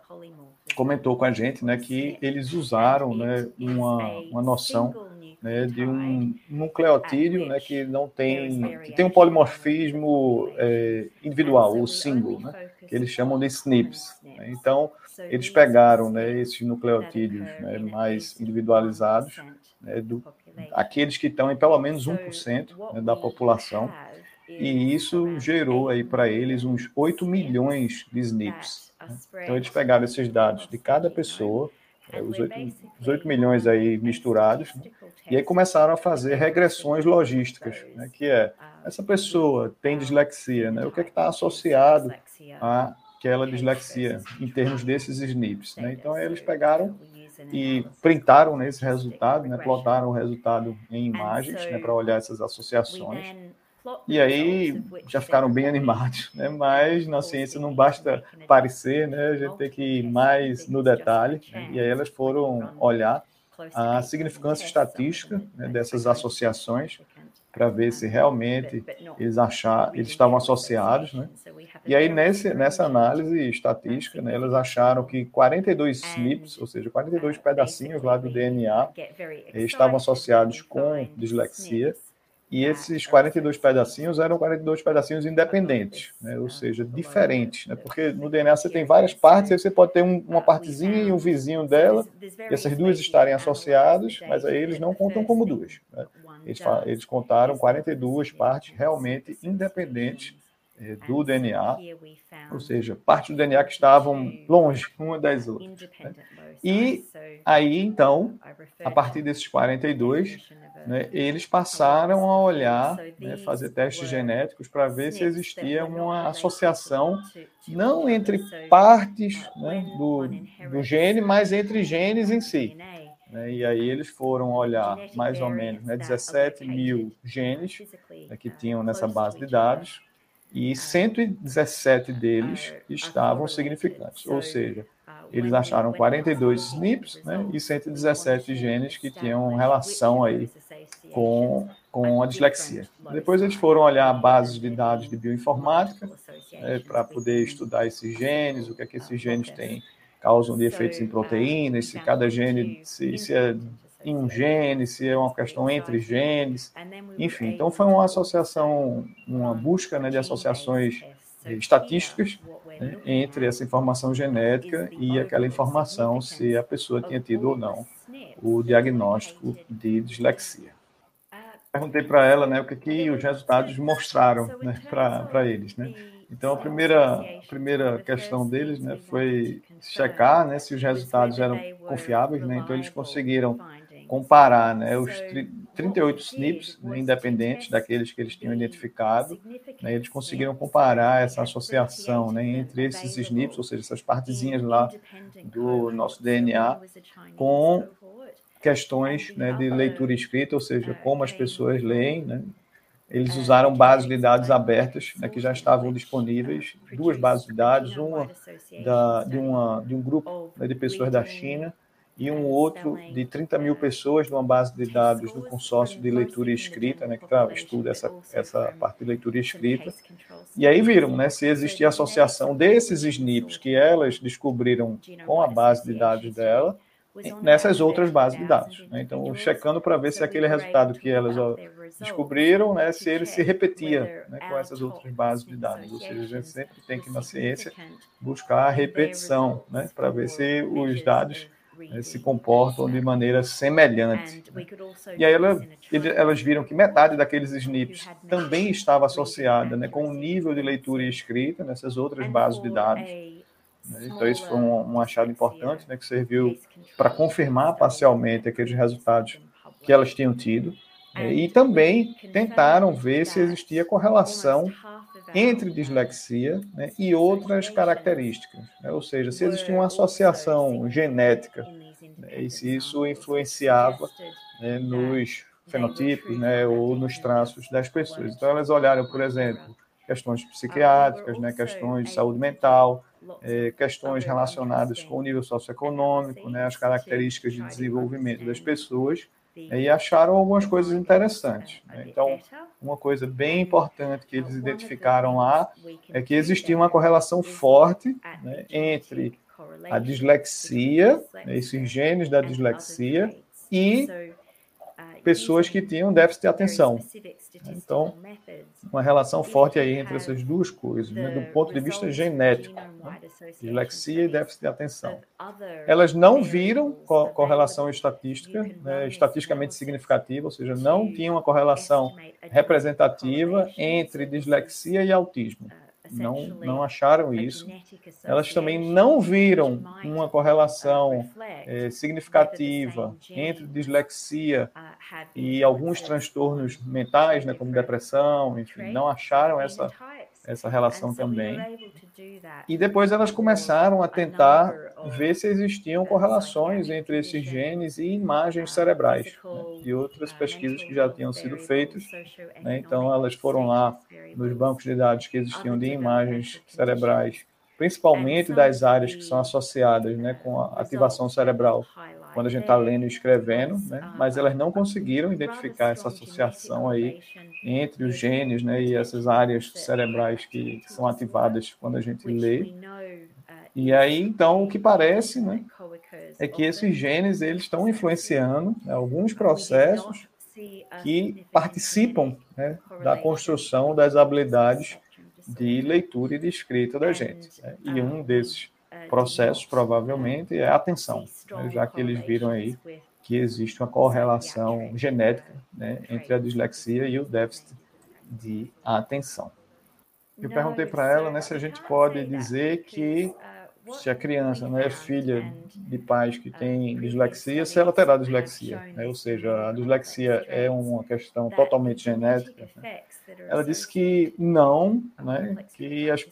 comentou 0.75 1.17
com 1.17 1.25
a 1.25 1.31
gente, 1.31 1.65
né, 1.65 1.77
que 1.77 2.17
eles 2.21 2.53
usaram, 2.53 3.15
né, 3.15 3.47
uma, 3.57 4.19
uma 4.31 4.41
noção 4.41 5.09
né, 5.41 5.65
de 5.65 5.85
um 5.85 6.35
nucleotídeo 6.49 7.45
né, 7.45 7.59
que 7.59 7.83
não 7.85 8.07
tem 8.07 8.79
que 8.83 8.91
tem 8.91 9.05
um 9.05 9.09
polimorfismo 9.09 10.51
é, 10.57 11.07
individual, 11.23 11.79
o 11.79 11.87
single, 11.87 12.39
né, 12.39 12.69
que 12.87 12.95
eles 12.95 13.09
chamam 13.09 13.39
de 13.39 13.45
SNPs. 13.45 14.19
Né? 14.23 14.49
Então 14.51 14.91
eles 15.27 15.49
pegaram 15.49 16.09
né, 16.09 16.39
esses 16.39 16.61
nucleotídeos 16.61 17.45
né, 17.59 17.79
mais 17.79 18.39
individualizados, 18.39 19.41
né, 19.81 20.01
do, 20.01 20.23
aqueles 20.71 21.17
que 21.17 21.27
estão 21.27 21.51
em 21.51 21.55
pelo 21.55 21.77
menos 21.79 22.07
1% 22.07 22.93
né, 22.93 23.01
da 23.01 23.15
população, 23.15 23.91
e 24.47 24.95
isso 24.95 25.39
gerou 25.39 25.89
aí 25.89 26.03
para 26.03 26.27
eles 26.27 26.63
uns 26.63 26.89
8 26.95 27.25
milhões 27.25 28.05
de 28.11 28.19
SNPs. 28.19 28.91
Né? 28.99 29.17
Então 29.43 29.55
eles 29.55 29.69
pegaram 29.69 30.03
esses 30.03 30.27
dados 30.27 30.67
de 30.67 30.77
cada 30.77 31.09
pessoa, 31.09 31.69
é, 32.11 32.21
os, 32.21 32.39
8, 32.39 32.55
os 32.99 33.07
8 33.07 33.27
milhões 33.27 33.67
aí 33.67 33.97
misturados, 33.99 34.73
né? 34.73 34.83
e 35.29 35.37
aí 35.37 35.43
começaram 35.43 35.93
a 35.93 35.97
fazer 35.97 36.35
regressões 36.35 37.05
logísticas, 37.05 37.85
né, 37.95 38.09
que 38.11 38.25
é, 38.25 38.51
essa 38.83 39.03
pessoa 39.03 39.75
tem 39.79 39.97
dislexia, 39.97 40.71
né, 40.71 40.85
o 40.85 40.91
que 40.91 41.01
é 41.01 41.03
que 41.03 41.11
está 41.11 41.27
associado 41.27 42.11
a 42.59 42.95
aquela 43.19 43.45
dislexia 43.45 44.21
em 44.39 44.47
termos 44.47 44.83
desses 44.83 45.19
SNPs. 45.19 45.75
Né? 45.75 45.93
Então, 45.93 46.17
eles 46.17 46.39
pegaram 46.39 46.97
e 47.51 47.85
printaram 48.01 48.57
nesse 48.57 48.83
resultado, 48.83 49.47
né? 49.47 49.57
plotaram 49.57 50.07
o 50.07 50.13
resultado 50.13 50.75
em 50.89 51.05
imagens 51.05 51.65
né? 51.65 51.77
para 51.77 51.93
olhar 51.93 52.17
essas 52.17 52.41
associações. 52.41 53.35
E 54.07 54.19
aí 54.19 54.81
já 55.07 55.19
ficaram 55.19 55.51
bem 55.51 55.67
animados, 55.67 56.31
né? 56.33 56.47
mas 56.47 57.07
na 57.07 57.21
ciência 57.21 57.59
não 57.59 57.73
basta 57.73 58.23
parecer, 58.47 59.07
né? 59.07 59.29
a 59.29 59.37
gente 59.37 59.57
tem 59.57 59.69
que 59.69 59.81
ir 59.99 60.03
mais 60.03 60.67
no 60.67 60.81
detalhe. 60.81 61.41
Né? 61.51 61.69
E 61.73 61.79
aí 61.79 61.87
elas 61.87 62.09
foram 62.09 62.73
olhar 62.79 63.23
a 63.73 64.01
significância 64.01 64.65
estatística 64.65 65.41
né? 65.55 65.67
dessas 65.67 66.07
associações 66.07 66.99
para 67.51 67.67
ver 67.69 67.91
se 67.91 68.07
realmente 68.07 68.83
eles 69.17 69.37
achar, 69.37 69.91
eles 69.93 70.09
estavam 70.09 70.37
associados, 70.37 71.13
né? 71.13 71.27
E 71.85 71.95
aí 71.95 72.09
nesse, 72.09 72.53
nessa 72.53 72.85
análise 72.85 73.49
estatística, 73.49 74.21
né, 74.21 74.35
eles 74.35 74.53
acharam 74.53 75.03
que 75.03 75.25
42 75.25 75.97
SNPs, 75.97 76.57
ou 76.59 76.67
seja, 76.67 76.89
42 76.89 77.37
pedacinhos 77.37 78.03
lá 78.03 78.17
do 78.17 78.29
DNA, 78.29 78.89
estavam 79.53 79.95
associados 79.95 80.61
com 80.61 81.07
dislexia. 81.15 81.95
E 82.51 82.65
esses 82.65 83.05
42 83.05 83.59
pedacinhos 83.59 84.17
eram 84.17 84.39
42 84.39 84.81
pedacinhos 84.81 85.23
independentes, 85.23 86.13
né? 86.19 86.37
ou 86.39 86.49
seja, 86.49 86.83
diferentes, 86.83 87.67
né? 87.67 87.75
porque 87.75 88.11
no 88.11 88.27
DNA 88.27 88.55
você 88.55 88.67
tem 88.67 88.85
várias 88.85 89.13
partes, 89.13 89.51
aí 89.51 89.59
você 89.59 89.69
pode 89.69 89.93
ter 89.93 90.01
um, 90.01 90.17
uma 90.27 90.41
partezinha 90.41 91.03
e 91.03 91.11
um 91.11 91.17
vizinho 91.17 91.67
dela, 91.67 92.07
e 92.19 92.51
essas 92.51 92.75
duas 92.75 92.99
estarem 92.99 93.35
associadas, 93.35 94.19
mas 94.27 94.43
aí 94.45 94.57
eles 94.57 94.79
não 94.79 94.95
contam 94.95 95.23
como 95.23 95.45
duas. 95.45 95.79
Né? 95.93 96.07
Eles, 96.43 96.59
eles 96.87 97.05
contaram 97.05 97.55
42 97.55 98.31
partes 98.31 98.75
realmente 98.75 99.37
independentes 99.43 100.33
eh, 100.33 100.48
do 101.07 101.23
DNA, 101.23 101.77
ou 102.51 102.59
seja, 102.59 102.95
partes 102.95 103.31
do 103.31 103.37
DNA 103.37 103.63
que 103.63 103.73
estavam 103.73 104.33
longe 104.47 104.87
uma 104.97 105.19
das 105.19 105.47
outras. 105.47 105.89
Né? 105.99 106.15
E 106.63 107.05
aí, 107.45 107.79
então, 107.79 108.39
a 108.83 108.91
partir 108.91 109.21
desses 109.21 109.47
42, 109.47 110.49
né, 110.87 111.09
eles 111.11 111.45
passaram 111.45 112.29
a 112.29 112.41
olhar, 112.41 112.97
né, 113.19 113.37
fazer 113.37 113.69
testes 113.69 114.09
genéticos 114.09 114.67
para 114.67 114.87
ver 114.87 115.11
se 115.11 115.23
existia 115.23 115.85
uma 115.85 116.27
associação, 116.27 117.21
não 117.67 118.09
entre 118.09 118.39
partes 118.67 119.49
né, 119.57 119.85
do, 119.97 120.27
do 120.69 120.83
gene, 120.83 121.21
mas 121.21 121.51
entre 121.51 121.83
genes 121.83 122.29
em 122.29 122.41
si. 122.41 122.75
Né? 123.29 123.51
E 123.51 123.65
aí 123.65 123.89
eles 123.89 124.09
foram 124.09 124.53
olhar 124.53 124.97
mais 125.15 125.39
ou 125.39 125.49
menos 125.49 125.83
né, 125.83 125.95
17 125.95 126.65
mil 126.65 127.13
genes 127.23 127.81
né, 128.29 128.35
que 128.35 128.49
tinham 128.49 128.81
nessa 128.81 129.07
base 129.07 129.37
de 129.37 129.45
dados 129.45 130.01
e 130.53 130.75
117 130.75 132.11
deles 132.11 132.73
estavam 132.89 133.47
significantes, 133.47 134.25
ou 134.25 134.41
seja, 134.41 134.85
eles 135.31 135.53
acharam 135.53 135.93
42 135.93 136.73
SNPs 136.73 137.21
né, 137.23 137.45
e 137.53 137.59
117 137.59 138.55
genes 138.55 138.97
que 138.97 139.11
tinham 139.11 139.55
relação 139.55 140.23
aí 140.23 140.49
com, 141.11 141.69
com 141.91 142.23
a 142.23 142.25
dislexia. 142.25 142.89
Depois 143.11 143.41
eles 143.41 143.53
foram 143.53 143.81
olhar 143.81 144.11
bases 144.13 144.59
de 144.59 144.69
dados 144.71 145.07
de 145.07 145.15
bioinformática 145.15 146.09
né, 146.53 146.79
para 146.79 147.03
poder 147.03 147.43
estudar 147.43 147.85
esses 147.85 148.17
genes, 148.17 148.69
o 148.69 148.75
que 148.75 148.81
é 148.81 148.87
que 148.87 148.97
esses 148.97 149.21
genes 149.21 149.51
têm, 149.51 149.83
causam 150.19 150.57
de 150.57 150.65
efeitos 150.65 150.99
em 150.99 151.07
proteínas, 151.07 151.85
se 151.85 151.99
cada 151.99 152.27
gene, 152.29 152.81
se, 152.83 153.17
se 153.17 153.33
é 153.33 153.55
em 154.09 154.15
um 154.15 154.29
gene, 154.29 154.85
se 154.87 155.07
é 155.07 155.17
uma 155.17 155.33
questão 155.33 155.69
entre 155.69 155.99
genes, 155.99 156.73
enfim. 157.17 157.47
Então 157.47 157.71
foi 157.71 157.85
uma 157.85 158.05
associação, 158.05 159.05
uma 159.27 159.53
busca 159.53 159.99
né, 159.99 160.09
de 160.09 160.17
associações 160.17 161.03
estatísticas 161.45 162.39
né, 162.79 162.97
entre 163.05 163.45
essa 163.45 163.63
informação 163.63 164.13
genética 164.13 164.89
e 164.91 165.19
aquela 165.19 165.47
informação 165.47 166.21
se 166.21 166.55
a 166.57 166.63
pessoa 166.63 167.01
tinha 167.01 167.19
tido 167.19 167.49
ou 167.49 167.57
não 167.57 167.85
o 168.41 168.63
diagnóstico 168.63 169.55
de 169.69 170.01
dislexia. 170.01 170.71
Perguntei 171.71 172.03
para 172.03 172.25
ela 172.25 172.47
né, 172.47 172.59
o 172.59 172.65
que, 172.65 172.75
que 172.75 173.09
os 173.11 173.21
resultados 173.21 173.77
mostraram 173.77 174.47
né, 174.61 174.81
para 174.89 175.45
eles. 175.45 175.75
Né? 175.75 175.93
Então, 176.31 176.53
a 176.53 176.57
primeira, 176.57 177.15
a 177.15 177.47
primeira 177.47 177.99
questão 177.99 178.47
deles 178.47 178.79
né, 178.79 178.97
foi 179.07 179.61
checar 179.81 180.47
né, 180.47 180.57
se 180.57 180.73
os 180.73 180.81
resultados 180.81 181.37
eram 181.37 181.59
confiáveis. 181.87 182.45
Né? 182.45 182.57
Então, 182.57 182.75
eles 182.75 182.89
conseguiram 182.89 183.59
comparar 184.09 184.75
né, 184.75 184.97
os 184.97 185.13
38 185.75 186.19
SNPs 186.19 186.79
né, 186.81 186.97
independentes 186.97 187.69
daqueles 187.69 188.11
que 188.11 188.19
eles 188.19 188.35
tinham 188.35 188.55
identificado. 188.55 189.39
Né, 189.83 189.93
eles 189.93 190.09
conseguiram 190.09 190.55
comparar 190.55 191.21
essa 191.21 191.43
associação 191.43 192.31
né, 192.31 192.43
entre 192.43 192.85
esses 192.85 193.15
SNPs, 193.15 193.59
ou 193.59 193.63
seja, 193.63 193.83
essas 193.83 194.01
partezinhas 194.01 194.63
lá 194.63 194.91
do 195.45 195.91
nosso 195.91 196.23
DNA, 196.23 196.79
com 197.35 197.87
questões 198.59 199.31
né, 199.37 199.53
de 199.53 199.69
leitura 199.69 200.11
escrita, 200.11 200.55
ou 200.55 200.59
seja, 200.59 200.95
como 201.03 201.23
as 201.23 201.31
pessoas 201.31 201.83
leem. 201.83 202.25
Né? 202.25 202.41
Eles 203.11 203.35
usaram 203.35 203.75
bases 203.75 204.07
de 204.07 204.17
dados 204.17 204.49
abertas 204.49 205.13
né, 205.19 205.29
que 205.29 205.39
já 205.39 205.51
estavam 205.51 205.93
disponíveis, 205.93 206.75
duas 206.93 207.15
bases 207.15 207.45
de 207.45 207.53
dados, 207.53 207.95
uma 207.95 208.27
da, 208.83 209.23
de, 209.23 209.37
uma, 209.37 209.83
de 209.85 209.93
um 209.93 210.01
grupo 210.01 210.51
né, 210.57 210.67
de 210.67 210.73
pessoas 210.73 211.11
da 211.11 211.23
China 211.23 211.71
e 212.19 212.29
um 212.29 212.45
outro 212.45 212.97
de 213.13 213.23
30 213.23 213.57
mil 213.57 213.75
pessoas 213.77 214.29
numa 214.29 214.43
base 214.43 214.75
de 214.75 214.91
dados 214.91 215.31
do 215.31 215.41
consórcio 215.41 216.01
de 216.01 216.11
leitura 216.11 216.51
e 216.51 216.53
escrita, 216.53 217.07
né, 217.07 217.17
que 217.17 217.53
estuda 217.53 217.89
essa, 217.89 218.11
essa 218.33 218.73
parte 218.77 218.99
de 218.99 219.05
leitura 219.05 219.37
e 219.37 219.41
escrita. 219.41 219.93
E 220.57 220.67
aí 220.67 220.81
viram 220.81 221.15
né, 221.15 221.29
se 221.29 221.47
existia 221.47 221.87
associação 221.87 222.53
desses 222.53 223.03
SNPs 223.03 223.57
que 223.57 223.73
elas 223.73 224.19
descobriram 224.19 224.99
com 225.25 225.41
a 225.41 225.47
base 225.47 225.85
de 225.85 225.97
dados 225.97 226.35
dela 226.35 226.77
nessas 227.41 227.79
outras 227.79 228.11
bases 228.11 228.37
de 228.37 228.45
dados. 228.45 228.87
Né? 228.89 229.01
Então, 229.01 229.33
checando 229.33 229.79
para 229.79 229.95
ver 229.95 230.11
se 230.11 230.23
aquele 230.23 230.47
resultado 230.47 230.97
que 230.99 231.09
elas 231.09 231.35
descobriram, 231.99 232.73
né, 232.73 232.91
se 232.91 233.09
ele 233.09 233.25
se 233.25 233.41
repetia 233.41 234.25
né, 234.29 234.39
com 234.47 234.57
essas 234.57 234.81
outras 234.81 235.11
bases 235.13 235.45
de 235.45 235.55
dados. 235.55 235.91
Ou 235.91 235.99
seja, 235.99 236.21
a 236.21 236.27
gente 236.27 236.47
sempre 236.47 236.81
tem 236.85 236.99
que, 236.99 237.09
na 237.09 237.21
ciência, 237.21 237.71
buscar 238.19 238.67
a 238.67 238.69
repetição, 238.69 239.63
né, 239.69 239.89
para 239.95 240.09
ver 240.09 240.29
se 240.29 240.63
os 240.63 241.01
dados 241.03 241.47
se 242.01 242.19
comportam 242.19 242.89
de 242.89 243.01
maneira 243.01 243.43
semelhante. 243.43 244.43
E 245.17 245.25
aí 245.25 245.33
ela, 245.33 245.59
elas 246.15 246.41
viram 246.41 246.63
que 246.63 246.73
metade 246.73 247.15
daqueles 247.17 247.51
SNPs 247.51 248.09
também 248.27 248.69
estava 248.69 249.05
associada 249.05 249.75
né, 249.75 249.87
com 249.87 250.07
o 250.07 250.13
nível 250.13 250.53
de 250.53 250.61
leitura 250.61 251.03
e 251.03 251.09
escrita 251.09 251.63
nessas 251.63 251.97
outras 251.97 252.27
bases 252.29 252.61
de 252.61 252.69
dados. 252.69 253.03
Né? 253.03 254.07
Então, 254.07 254.27
isso 254.27 254.47
foi 254.47 254.57
um, 254.57 254.93
um 254.93 255.01
achado 255.01 255.31
importante 255.31 255.87
né, 255.87 255.97
que 255.97 256.05
serviu 256.05 256.57
para 256.97 257.09
confirmar 257.09 257.75
parcialmente 257.75 258.47
aqueles 258.47 258.73
resultados 258.73 259.39
que 259.81 259.91
elas 259.91 260.13
tinham 260.13 260.33
tido. 260.33 260.73
Né? 261.15 261.33
E 261.33 261.49
também 261.49 262.13
tentaram 262.31 262.93
ver 262.93 263.25
se 263.25 263.39
existia 263.39 263.83
correlação 263.83 264.71
entre 265.33 265.69
dislexia 265.71 266.61
né, 266.73 266.91
e 266.97 267.13
outras 267.13 267.69
características, 267.69 268.61
né? 268.81 268.91
ou 268.91 269.01
seja, 269.01 269.31
se 269.31 269.45
existia 269.45 269.73
uma 269.73 269.87
associação 269.87 270.89
genética 270.89 271.63
né, 272.17 272.41
e 272.41 272.49
se 272.49 272.75
isso 272.75 273.05
influenciava 273.05 274.09
né, 274.59 274.79
nos 274.79 275.45
fenotipos 275.67 276.37
né, 276.37 276.65
ou 276.65 276.95
nos 276.95 277.17
traços 277.19 277.69
das 277.69 277.87
pessoas. 277.87 278.35
Então, 278.35 278.49
elas 278.49 278.69
olharam, 278.69 279.05
por 279.09 279.21
exemplo, 279.21 279.75
questões 280.05 280.43
psiquiátricas, 280.45 281.37
né, 281.39 281.53
questões 281.53 282.09
de 282.09 282.13
saúde 282.15 282.39
mental, 282.39 283.05
é, 283.41 283.71
questões 283.71 284.25
relacionadas 284.25 285.03
com 285.03 285.17
o 285.17 285.21
nível 285.21 285.43
socioeconômico, 285.43 286.49
as 286.55 286.75
características 286.75 287.53
de 287.53 287.61
desenvolvimento 287.61 288.45
das 288.45 288.59
pessoas, 288.59 289.27
e 289.55 289.89
acharam 289.89 290.35
algumas 290.35 290.65
coisas 290.65 290.93
interessantes. 290.93 291.81
Né? 291.87 292.05
Então, 292.07 292.39
uma 292.81 292.95
coisa 292.95 293.27
bem 293.27 293.61
importante 293.61 294.25
que 294.25 294.37
eles 294.37 294.55
identificaram 294.55 295.37
lá 295.37 295.69
é 296.13 296.21
que 296.21 296.33
existia 296.33 296.75
uma 296.75 296.89
correlação 296.89 297.43
forte 297.43 298.15
né, 298.43 298.65
entre 298.69 299.37
a 299.89 299.99
dislexia, 299.99 301.23
né, 301.33 301.57
esses 301.57 301.89
genes 301.89 302.29
da 302.29 302.41
dislexia, 302.41 303.35
e 303.71 304.07
pessoas 305.21 305.69
que 305.69 305.81
tinham 305.81 306.11
déficit 306.11 306.41
de 306.41 306.47
atenção. 306.47 306.99
Então, 307.67 308.17
uma 308.91 309.01
relação 309.01 309.43
forte 309.43 309.79
aí 309.79 309.97
entre 309.97 310.15
essas 310.15 310.43
duas 310.43 310.69
coisas, 310.69 311.11
né, 311.11 311.29
do 311.31 311.51
ponto 311.51 311.73
de 311.73 311.79
vista 311.79 312.11
genético, 312.11 312.75
né, 312.75 313.19
dislexia 313.61 314.25
e 314.25 314.27
déficit 314.27 314.61
de 314.61 314.67
atenção. 314.67 315.19
Elas 315.85 316.13
não 316.13 316.41
viram 316.41 316.91
co 316.91 317.29
correlação 317.29 317.89
estatística, 317.89 318.63
né, 318.83 319.07
estatisticamente 319.07 319.75
significativa, 319.75 320.47
ou 320.47 320.51
seja, 320.51 320.75
não 320.75 321.11
tinham 321.11 321.35
uma 321.35 321.41
correlação 321.41 322.15
representativa 322.41 323.69
entre 323.77 324.25
dislexia 324.25 325.03
e 325.03 325.11
autismo 325.11 325.69
não, 326.11 326.47
não 326.47 326.83
acharam 326.83 327.33
isso. 327.33 327.67
Elas 328.23 328.53
também 328.53 328.79
não 328.79 329.19
viram 329.19 329.83
uma 330.03 330.29
correlação 330.29 331.29
é, 331.65 331.89
significativa 331.89 333.15
entre 333.29 333.65
dislexia 333.65 334.71
e 335.35 335.63
alguns 335.63 336.01
transtornos 336.01 336.77
mentais, 336.83 337.45
né, 337.45 337.53
como 337.53 337.71
depressão, 337.71 338.59
enfim, 338.59 338.91
não 338.91 339.07
acharam 339.07 339.59
essa, 339.59 339.91
essa 340.45 340.69
relação 340.69 341.13
também. 341.13 341.79
E 342.67 342.77
depois 342.77 343.11
elas 343.11 343.31
começaram 343.31 344.03
a 344.03 344.07
tentar 344.07 344.73
ver 345.03 345.35
se 345.35 345.47
existiam 345.47 346.05
correlações 346.05 346.89
entre 346.89 347.17
esses 347.19 347.45
genes 347.45 347.97
e 347.97 348.05
imagens 348.05 348.73
cerebrais, 348.73 349.37
né, 349.51 349.65
de 349.81 349.93
outras 349.93 350.33
pesquisas 350.33 350.83
que 350.83 350.93
já 350.93 351.09
tinham 351.09 351.31
sido 351.33 351.57
feitas. 351.57 352.15
Né, 352.61 352.77
então, 352.79 353.13
elas 353.13 353.33
foram 353.35 353.65
lá 353.67 353.97
nos 354.33 354.53
bancos 354.53 354.83
de 354.83 354.95
dados 354.95 355.27
que 355.27 355.37
existiam 355.37 355.77
de 355.77 355.87
imagens 355.87 356.61
cerebrais, 356.67 357.45
principalmente 357.77 358.51
das 358.53 358.83
áreas 358.83 359.15
que 359.15 359.23
são 359.23 359.39
associadas 359.39 360.17
né, 360.17 360.33
com 360.35 360.59
a 360.59 360.79
ativação 360.81 361.29
cerebral 361.29 361.89
quando 362.31 362.47
a 362.47 362.49
gente 362.49 362.61
está 362.61 362.75
lendo 362.77 363.03
e 363.05 363.07
escrevendo, 363.07 363.79
né? 363.87 364.07
mas 364.13 364.37
elas 364.37 364.55
não 364.55 364.71
conseguiram 364.71 365.33
identificar 365.33 365.89
essa 365.89 366.07
associação 366.09 366.87
aí 366.89 367.17
entre 367.61 368.03
os 368.05 368.15
genes 368.17 368.63
né, 368.63 368.81
e 368.81 368.95
essas 368.95 369.27
áreas 369.27 369.71
cerebrais 369.75 370.45
que 370.45 370.81
são 370.85 371.07
ativadas 371.07 371.73
quando 371.79 371.97
a 371.97 372.01
gente 372.01 372.27
lê. 372.27 372.69
E 373.81 373.93
aí, 373.93 374.21
então, 374.21 374.63
o 374.63 374.67
que 374.67 374.77
parece 374.77 375.39
né, 375.39 375.63
é 376.37 376.49
que 376.49 376.63
esses 376.63 376.93
genes 376.97 377.41
eles 377.41 377.61
estão 377.61 377.87
influenciando 377.87 378.75
né, 378.83 378.91
alguns 378.91 379.33
processos 379.33 380.27
que 381.01 381.45
participam 381.49 382.35
né, 382.57 382.77
da 383.01 383.15
construção 383.15 383.95
das 383.95 384.17
habilidades 384.17 384.97
de 385.47 385.79
leitura 385.81 386.35
e 386.35 386.39
de 386.39 386.49
escrita 386.49 386.99
da 386.99 387.13
gente. 387.13 387.61
Né? 387.61 387.77
E 387.85 388.01
um 388.01 388.21
desses 388.21 388.69
processos, 389.09 389.65
provavelmente, 389.65 390.57
é 390.57 390.67
a 390.67 390.75
atenção, 390.75 391.23
né, 391.49 391.69
já 391.71 391.87
que 391.87 392.01
eles 392.01 392.19
viram 392.25 392.49
aí 392.49 392.77
que 393.23 393.37
existe 393.37 393.81
uma 393.81 393.87
correlação 393.87 394.91
genética 394.93 395.53
né, 395.73 395.99
entre 396.09 396.33
a 396.33 396.37
dislexia 396.37 397.07
e 397.07 397.17
o 397.17 397.23
déficit 397.23 397.73
de 398.29 398.69
atenção. 398.83 399.49
Eu 400.37 400.49
perguntei 400.49 400.85
para 400.85 401.09
ela 401.11 401.31
né, 401.31 401.39
se 401.39 401.53
a 401.53 401.57
gente 401.57 401.81
pode 401.83 402.25
dizer 402.25 402.83
que 402.83 403.33
se 403.93 404.09
a 404.09 404.15
criança 404.15 404.67
né, 404.67 404.85
é 404.85 404.89
filha 404.89 405.53
de 405.75 405.97
pais 405.97 406.37
que 406.37 406.51
têm 406.51 406.99
dislexia, 406.99 407.65
se 407.65 407.79
ela 407.79 407.91
terá 407.91 408.17
dislexia. 408.17 408.77
Né? 408.95 409.07
Ou 409.07 409.15
seja, 409.15 409.69
a 409.69 409.71
dislexia 409.71 410.45
é 410.47 410.69
uma 410.69 411.03
questão 411.03 411.49
totalmente 411.49 412.03
genética. 412.03 412.67
Né? 412.75 413.01
Ela 413.47 413.63
disse 413.63 413.87
que 413.87 414.33
não, 414.37 415.03
né? 415.21 415.57
que 415.75 416.09
as, 416.09 416.25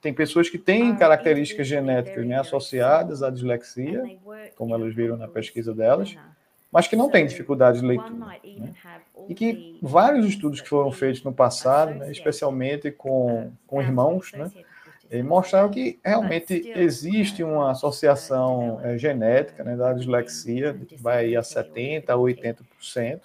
tem 0.00 0.12
pessoas 0.12 0.48
que 0.48 0.58
têm 0.58 0.96
características 0.96 1.66
genéticas 1.66 2.26
né, 2.26 2.38
associadas 2.38 3.22
à 3.22 3.30
dislexia, 3.30 4.02
como 4.56 4.74
elas 4.74 4.94
viram 4.94 5.16
na 5.16 5.28
pesquisa 5.28 5.74
delas, 5.74 6.16
mas 6.70 6.86
que 6.86 6.96
não 6.96 7.10
têm 7.10 7.26
dificuldade 7.26 7.80
de 7.80 7.86
leitura. 7.86 8.10
Né? 8.10 8.74
E 9.28 9.34
que 9.34 9.78
vários 9.82 10.26
estudos 10.26 10.60
que 10.60 10.68
foram 10.68 10.92
feitos 10.92 11.22
no 11.22 11.32
passado, 11.32 11.94
né, 11.94 12.10
especialmente 12.10 12.90
com, 12.90 13.50
com 13.66 13.80
irmãos, 13.80 14.32
né, 14.32 14.50
e 15.10 15.22
mostraram 15.22 15.70
que 15.70 15.98
realmente 16.04 16.70
existe 16.76 17.42
uma 17.42 17.70
associação 17.70 18.80
é, 18.82 18.98
genética 18.98 19.64
né, 19.64 19.76
da 19.76 19.92
dislexia, 19.92 20.74
que 20.74 20.96
vai 20.96 21.34
a 21.34 21.40
70% 21.40 22.04
a 22.08 22.14
80%, 22.14 23.20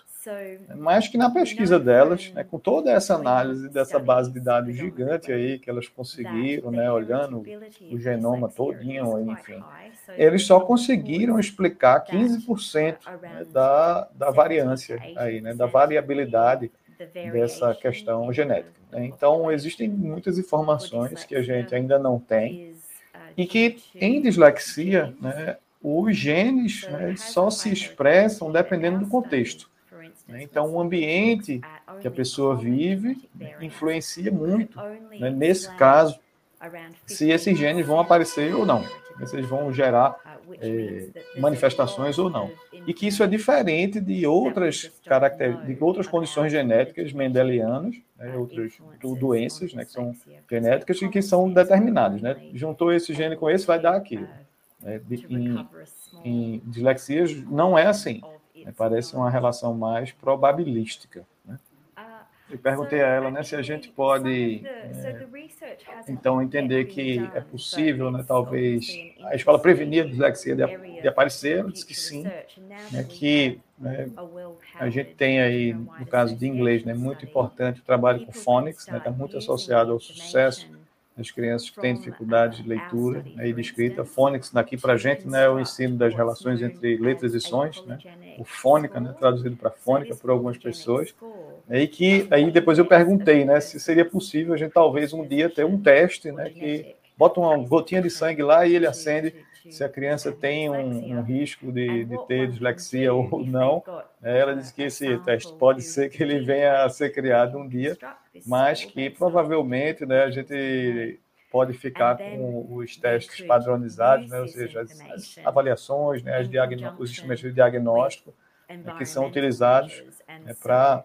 mas 0.78 1.10
que 1.10 1.18
na 1.18 1.30
pesquisa 1.30 1.78
delas, 1.78 2.32
né, 2.32 2.46
com 2.46 2.58
toda 2.58 2.90
essa 2.90 3.16
análise 3.16 3.68
dessa 3.68 4.00
base 4.00 4.32
de 4.32 4.40
dados 4.40 4.74
gigante 4.74 5.32
aí 5.32 5.60
que 5.60 5.70
elas 5.70 5.90
conseguiram, 5.90 6.72
né, 6.72 6.90
olhando 6.90 7.44
o 7.92 8.00
genoma 8.00 8.48
todinho, 8.48 9.20
enfim, 9.32 9.62
eles 10.16 10.46
só 10.46 10.62
conseguiram 10.62 11.38
explicar 11.38 12.06
15% 12.06 12.98
né, 13.22 13.46
da, 13.52 14.08
da 14.16 14.32
variância 14.32 14.98
aí, 15.18 15.42
né, 15.42 15.54
da 15.54 15.66
variabilidade 15.66 16.72
dessa 17.32 17.74
questão 17.76 18.32
genética. 18.32 18.74
Né? 18.92 19.06
Então, 19.06 19.52
existem 19.52 19.90
muitas 19.90 20.38
informações 20.38 21.24
que 21.24 21.36
a 21.36 21.42
gente 21.42 21.74
ainda 21.74 21.98
não 21.98 22.20
tem 22.20 22.74
e 23.36 23.46
que 23.46 23.78
em 23.96 24.22
dislexia, 24.22 25.14
né, 25.20 25.58
os 25.82 26.16
genes 26.16 26.88
né, 26.88 27.16
só 27.18 27.50
se 27.50 27.72
expressam 27.72 28.52
dependendo 28.52 29.00
do 29.00 29.08
contexto. 29.08 29.70
Né? 30.28 30.44
Então, 30.44 30.72
o 30.72 30.80
ambiente 30.80 31.62
que 32.02 32.08
a 32.08 32.12
pessoa 32.12 32.56
vive 32.56 33.30
influencia 33.60 34.32
muito, 34.32 34.80
né? 35.20 35.30
nesse 35.30 35.74
caso, 35.76 36.20
se 37.06 37.30
esses 37.30 37.58
genes 37.58 37.86
vão 37.86 38.00
aparecer 38.00 38.56
ou 38.56 38.66
não, 38.66 38.86
eles 39.34 39.48
vão 39.48 39.72
gerar 39.72 40.16
é, 40.60 41.10
manifestações 41.38 42.18
ou 42.18 42.30
não. 42.30 42.52
E 42.86 42.94
que 42.94 43.08
isso 43.08 43.24
é 43.24 43.28
diferente 43.28 44.00
de 44.00 44.26
outras 44.26 44.92
características, 45.06 45.68
de 45.68 45.84
outras 45.84 46.08
condições 46.08 46.52
genéticas 46.52 47.14
mendelianas, 47.14 47.96
né, 48.18 48.36
outras 48.36 48.74
doenças 49.20 49.74
né, 49.74 49.86
que 49.86 49.92
são 49.92 50.16
genéticas 50.50 51.02
e 51.02 51.10
que 51.10 51.22
são 51.22 51.52
determinadas. 51.52 52.22
Né? 52.22 52.36
Juntou 52.54 52.92
esse 52.92 53.14
gene 53.14 53.36
com 53.36 53.50
esse, 53.50 53.66
vai 53.66 53.80
dar 53.80 53.96
aquilo. 53.96 54.28
Né? 54.82 55.02
Em, 55.30 55.68
em 56.26 56.62
dislexias 56.66 57.34
não 57.46 57.78
é 57.78 57.86
assim. 57.86 58.22
Né? 58.56 58.74
Parece 58.76 59.16
uma 59.16 59.30
relação 59.30 59.74
mais 59.74 60.12
probabilística. 60.12 61.26
Eu 62.54 62.60
perguntei 62.60 63.02
a 63.02 63.08
ela 63.08 63.32
né, 63.32 63.42
se 63.42 63.56
a 63.56 63.64
gente 63.64 63.90
pode, 63.90 64.64
é, 64.64 65.26
então, 66.08 66.40
entender 66.40 66.86
que 66.86 67.28
é 67.34 67.42
possível, 67.42 68.12
né, 68.12 68.24
talvez, 68.28 68.96
a 69.24 69.36
escola 69.36 69.58
prevenir 69.58 70.04
a 70.04 70.08
dislexia 70.08 70.56
de, 70.56 71.02
de 71.02 71.08
aparecer. 71.08 71.58
Ela 71.58 71.72
disse 71.72 71.84
que 71.84 71.96
sim, 71.96 72.24
né, 72.92 73.04
que 73.10 73.60
né, 73.80 74.08
a 74.80 74.88
gente 74.88 75.16
tem 75.16 75.42
aí, 75.42 75.74
no 75.74 76.06
caso 76.06 76.36
de 76.36 76.48
inglês, 76.48 76.86
né, 76.86 76.94
muito 76.94 77.26
importante 77.26 77.82
o 77.82 77.84
trabalho 77.84 78.24
com 78.24 78.32
phonics, 78.32 78.88
está 78.88 79.10
né, 79.10 79.18
muito 79.18 79.36
associado 79.36 79.92
ao 79.92 80.00
sucesso 80.00 80.70
as 81.18 81.30
crianças 81.30 81.70
que 81.70 81.80
têm 81.80 81.94
dificuldade 81.96 82.64
de 82.64 82.70
leitura 82.70 83.24
né, 83.36 83.48
e 83.48 83.54
de 83.54 83.62
escrita. 83.62 84.04
Phonics, 84.04 84.52
daqui 84.52 84.78
para 84.78 84.94
a 84.94 84.98
gente, 84.98 85.28
né, 85.28 85.46
é 85.46 85.50
o 85.50 85.60
ensino 85.60 85.96
das 85.96 86.14
relações 86.14 86.62
entre 86.62 86.98
letras 86.98 87.34
e 87.34 87.40
sons, 87.40 87.84
né, 87.86 88.00
o 88.38 88.44
fônica, 88.44 89.00
né, 89.00 89.14
traduzido 89.18 89.56
para 89.56 89.70
fônica 89.70 90.16
por 90.16 90.30
algumas 90.30 90.58
pessoas. 90.58 91.14
E 91.70 91.88
que 91.88 92.28
aí 92.30 92.50
depois 92.52 92.78
eu 92.78 92.86
perguntei, 92.86 93.46
né, 93.46 93.60
se 93.60 93.80
seria 93.80 94.06
possível 94.06 94.54
a 94.54 94.58
gente 94.58 94.72
talvez 94.72 95.14
um 95.14 95.26
dia 95.26 95.50
ter 95.50 95.66
um 95.66 95.82
teste, 95.82 96.32
né, 96.32 96.50
que 96.50 96.96
bota 97.18 97.40
uma 97.40 97.58
gotinha 97.58 98.02
de 98.02 98.10
sangue 98.10 98.44
lá 98.44 98.66
e 98.66 98.76
ele 98.76 98.88
acende 98.88 99.34
se 99.70 99.84
a 99.84 99.90
criança 99.90 100.32
tem 100.32 100.70
um, 100.70 101.18
um 101.18 101.22
risco 101.22 101.72
de, 101.72 102.04
de, 102.04 102.28
ter 102.28 102.50
dislexia 102.50 103.14
ou 103.14 103.46
não. 103.46 103.82
Ela 104.22 104.56
diz 104.56 104.72
que 104.72 104.84
esse 104.84 105.18
teste 105.20 105.54
pode 105.54 105.82
ser 105.82 106.10
que 106.10 106.22
ele 106.22 106.42
venha 106.42 106.84
a 106.84 106.90
ser 106.90 107.12
criado 107.12 107.58
um 107.58 107.68
dia, 107.68 107.98
mas 108.46 108.84
que 108.84 109.10
provavelmente 109.10 110.06
né, 110.06 110.24
a 110.24 110.32
gente 110.32 111.18
pode 111.50 111.74
ficar 111.74 112.18
com 112.18 112.76
os 112.76 112.98
testes 112.98 113.46
padronizados, 113.46 114.28
né, 114.28 114.42
ou 114.42 114.48
seja, 114.48 114.82
as, 114.82 115.00
as 115.12 115.38
avaliações, 115.46 116.24
né, 116.24 116.40
as 116.40 116.50
os 117.00 117.12
instrumentos 117.12 117.44
de 117.44 117.54
diagnóstico 117.54 118.34
né, 118.68 118.96
que 118.98 119.06
são 119.06 119.28
utilizados 119.28 120.04
né, 120.28 120.56
para 120.62 121.04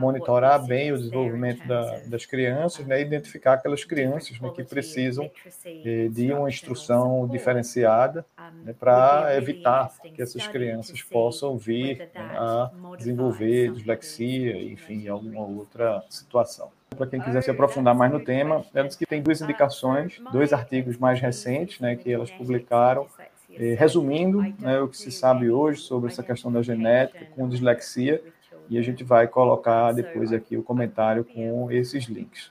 monitorar 0.00 0.64
bem 0.64 0.92
o 0.92 0.98
desenvolvimento 0.98 1.66
da, 1.68 2.00
das 2.06 2.24
crianças, 2.24 2.86
né, 2.86 3.00
identificar 3.00 3.54
aquelas 3.54 3.84
crianças 3.84 4.40
né, 4.40 4.50
que 4.54 4.64
precisam 4.64 5.30
eh, 5.66 6.08
de 6.10 6.32
uma 6.32 6.48
instrução 6.48 7.28
diferenciada 7.28 8.24
né, 8.64 8.74
para 8.78 9.36
evitar 9.36 9.92
que 10.14 10.22
essas 10.22 10.46
crianças 10.46 11.02
possam 11.02 11.58
vir 11.58 11.98
né, 11.98 12.10
a 12.14 12.70
desenvolver 12.96 13.72
dislexia, 13.72 14.56
enfim, 14.62 15.06
alguma 15.06 15.46
outra 15.46 16.02
situação. 16.08 16.70
Para 16.96 17.06
quem 17.06 17.20
quiser 17.20 17.42
se 17.42 17.50
aprofundar 17.50 17.94
mais 17.94 18.10
no 18.10 18.20
tema, 18.20 18.64
elas 18.74 18.96
que 18.96 19.06
tem 19.06 19.22
duas 19.22 19.40
indicações, 19.40 20.20
dois 20.32 20.52
artigos 20.52 20.96
mais 20.96 21.20
recentes, 21.20 21.78
né, 21.78 21.94
que 21.94 22.10
elas 22.10 22.30
publicaram, 22.30 23.06
eh, 23.52 23.74
resumindo 23.78 24.42
né, 24.58 24.80
o 24.80 24.88
que 24.88 24.96
se 24.96 25.12
sabe 25.12 25.50
hoje 25.50 25.82
sobre 25.82 26.10
essa 26.10 26.22
questão 26.22 26.50
da 26.50 26.62
genética 26.62 27.26
com 27.34 27.46
dislexia 27.48 28.22
e 28.70 28.78
a 28.78 28.82
gente 28.82 29.02
vai 29.02 29.26
colocar 29.26 29.92
depois 29.92 30.32
aqui 30.32 30.56
o 30.56 30.62
comentário 30.62 31.24
com 31.24 31.70
esses 31.70 32.04
links. 32.04 32.50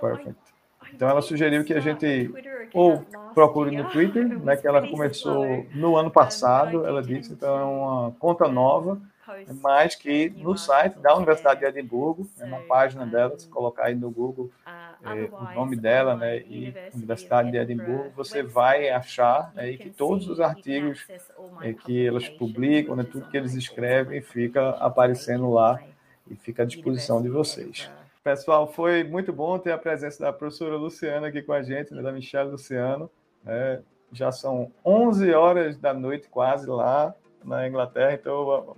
Perfect. 0.00 0.36
Então 0.94 1.08
ela 1.08 1.20
sugeriu 1.20 1.64
que 1.64 1.74
a 1.74 1.80
gente 1.80 2.30
ou 2.72 3.04
procure 3.34 3.76
no 3.76 3.90
Twitter, 3.90 4.38
né, 4.38 4.56
que 4.56 4.66
ela 4.66 4.88
começou 4.88 5.66
no 5.74 5.96
ano 5.96 6.10
passado, 6.10 6.86
ela 6.86 7.02
disse, 7.02 7.32
então 7.32 7.58
é 7.58 7.64
uma 7.64 8.12
conta 8.12 8.46
nova, 8.48 9.00
mas 9.60 9.94
que 9.94 10.30
no 10.30 10.56
site 10.56 10.98
da 10.98 11.14
Universidade 11.14 11.60
de 11.60 11.66
Edimburgo, 11.66 12.28
né, 12.36 12.46
na 12.46 12.58
página 12.58 13.06
dela, 13.06 13.38
se 13.38 13.48
colocar 13.48 13.86
aí 13.86 13.94
no 13.94 14.10
Google 14.10 14.50
é, 14.66 15.28
o 15.32 15.54
nome 15.54 15.76
dela, 15.76 16.16
né, 16.16 16.38
e 16.38 16.74
Universidade 16.94 17.50
de 17.50 17.56
Edimburgo, 17.56 18.10
você 18.14 18.42
vai 18.42 18.88
achar 18.88 19.52
né, 19.54 19.70
e 19.70 19.78
que 19.78 19.90
todos 19.90 20.28
os 20.28 20.40
artigos 20.40 21.06
é, 21.60 21.72
que 21.72 22.06
elas 22.06 22.28
publicam, 22.28 22.94
né, 22.94 23.04
tudo 23.04 23.28
que 23.28 23.36
eles 23.36 23.54
escrevem, 23.54 24.20
fica 24.20 24.70
aparecendo 24.70 25.50
lá 25.50 25.80
e 26.30 26.36
fica 26.36 26.62
à 26.62 26.66
disposição 26.66 27.20
de 27.20 27.28
vocês. 27.28 27.90
Pessoal, 28.22 28.70
foi 28.72 29.02
muito 29.02 29.32
bom 29.32 29.58
ter 29.58 29.72
a 29.72 29.78
presença 29.78 30.22
da 30.22 30.32
professora 30.32 30.76
Luciana 30.76 31.26
aqui 31.26 31.42
com 31.42 31.52
a 31.52 31.62
gente, 31.62 31.92
né, 31.92 32.02
da 32.02 32.12
Michelle 32.12 32.50
Luciano. 32.50 33.10
Né, 33.42 33.82
já 34.12 34.30
são 34.30 34.70
11 34.84 35.32
horas 35.32 35.76
da 35.78 35.94
noite 35.94 36.28
quase 36.28 36.68
lá 36.68 37.14
na 37.42 37.66
Inglaterra, 37.66 38.12
então 38.12 38.76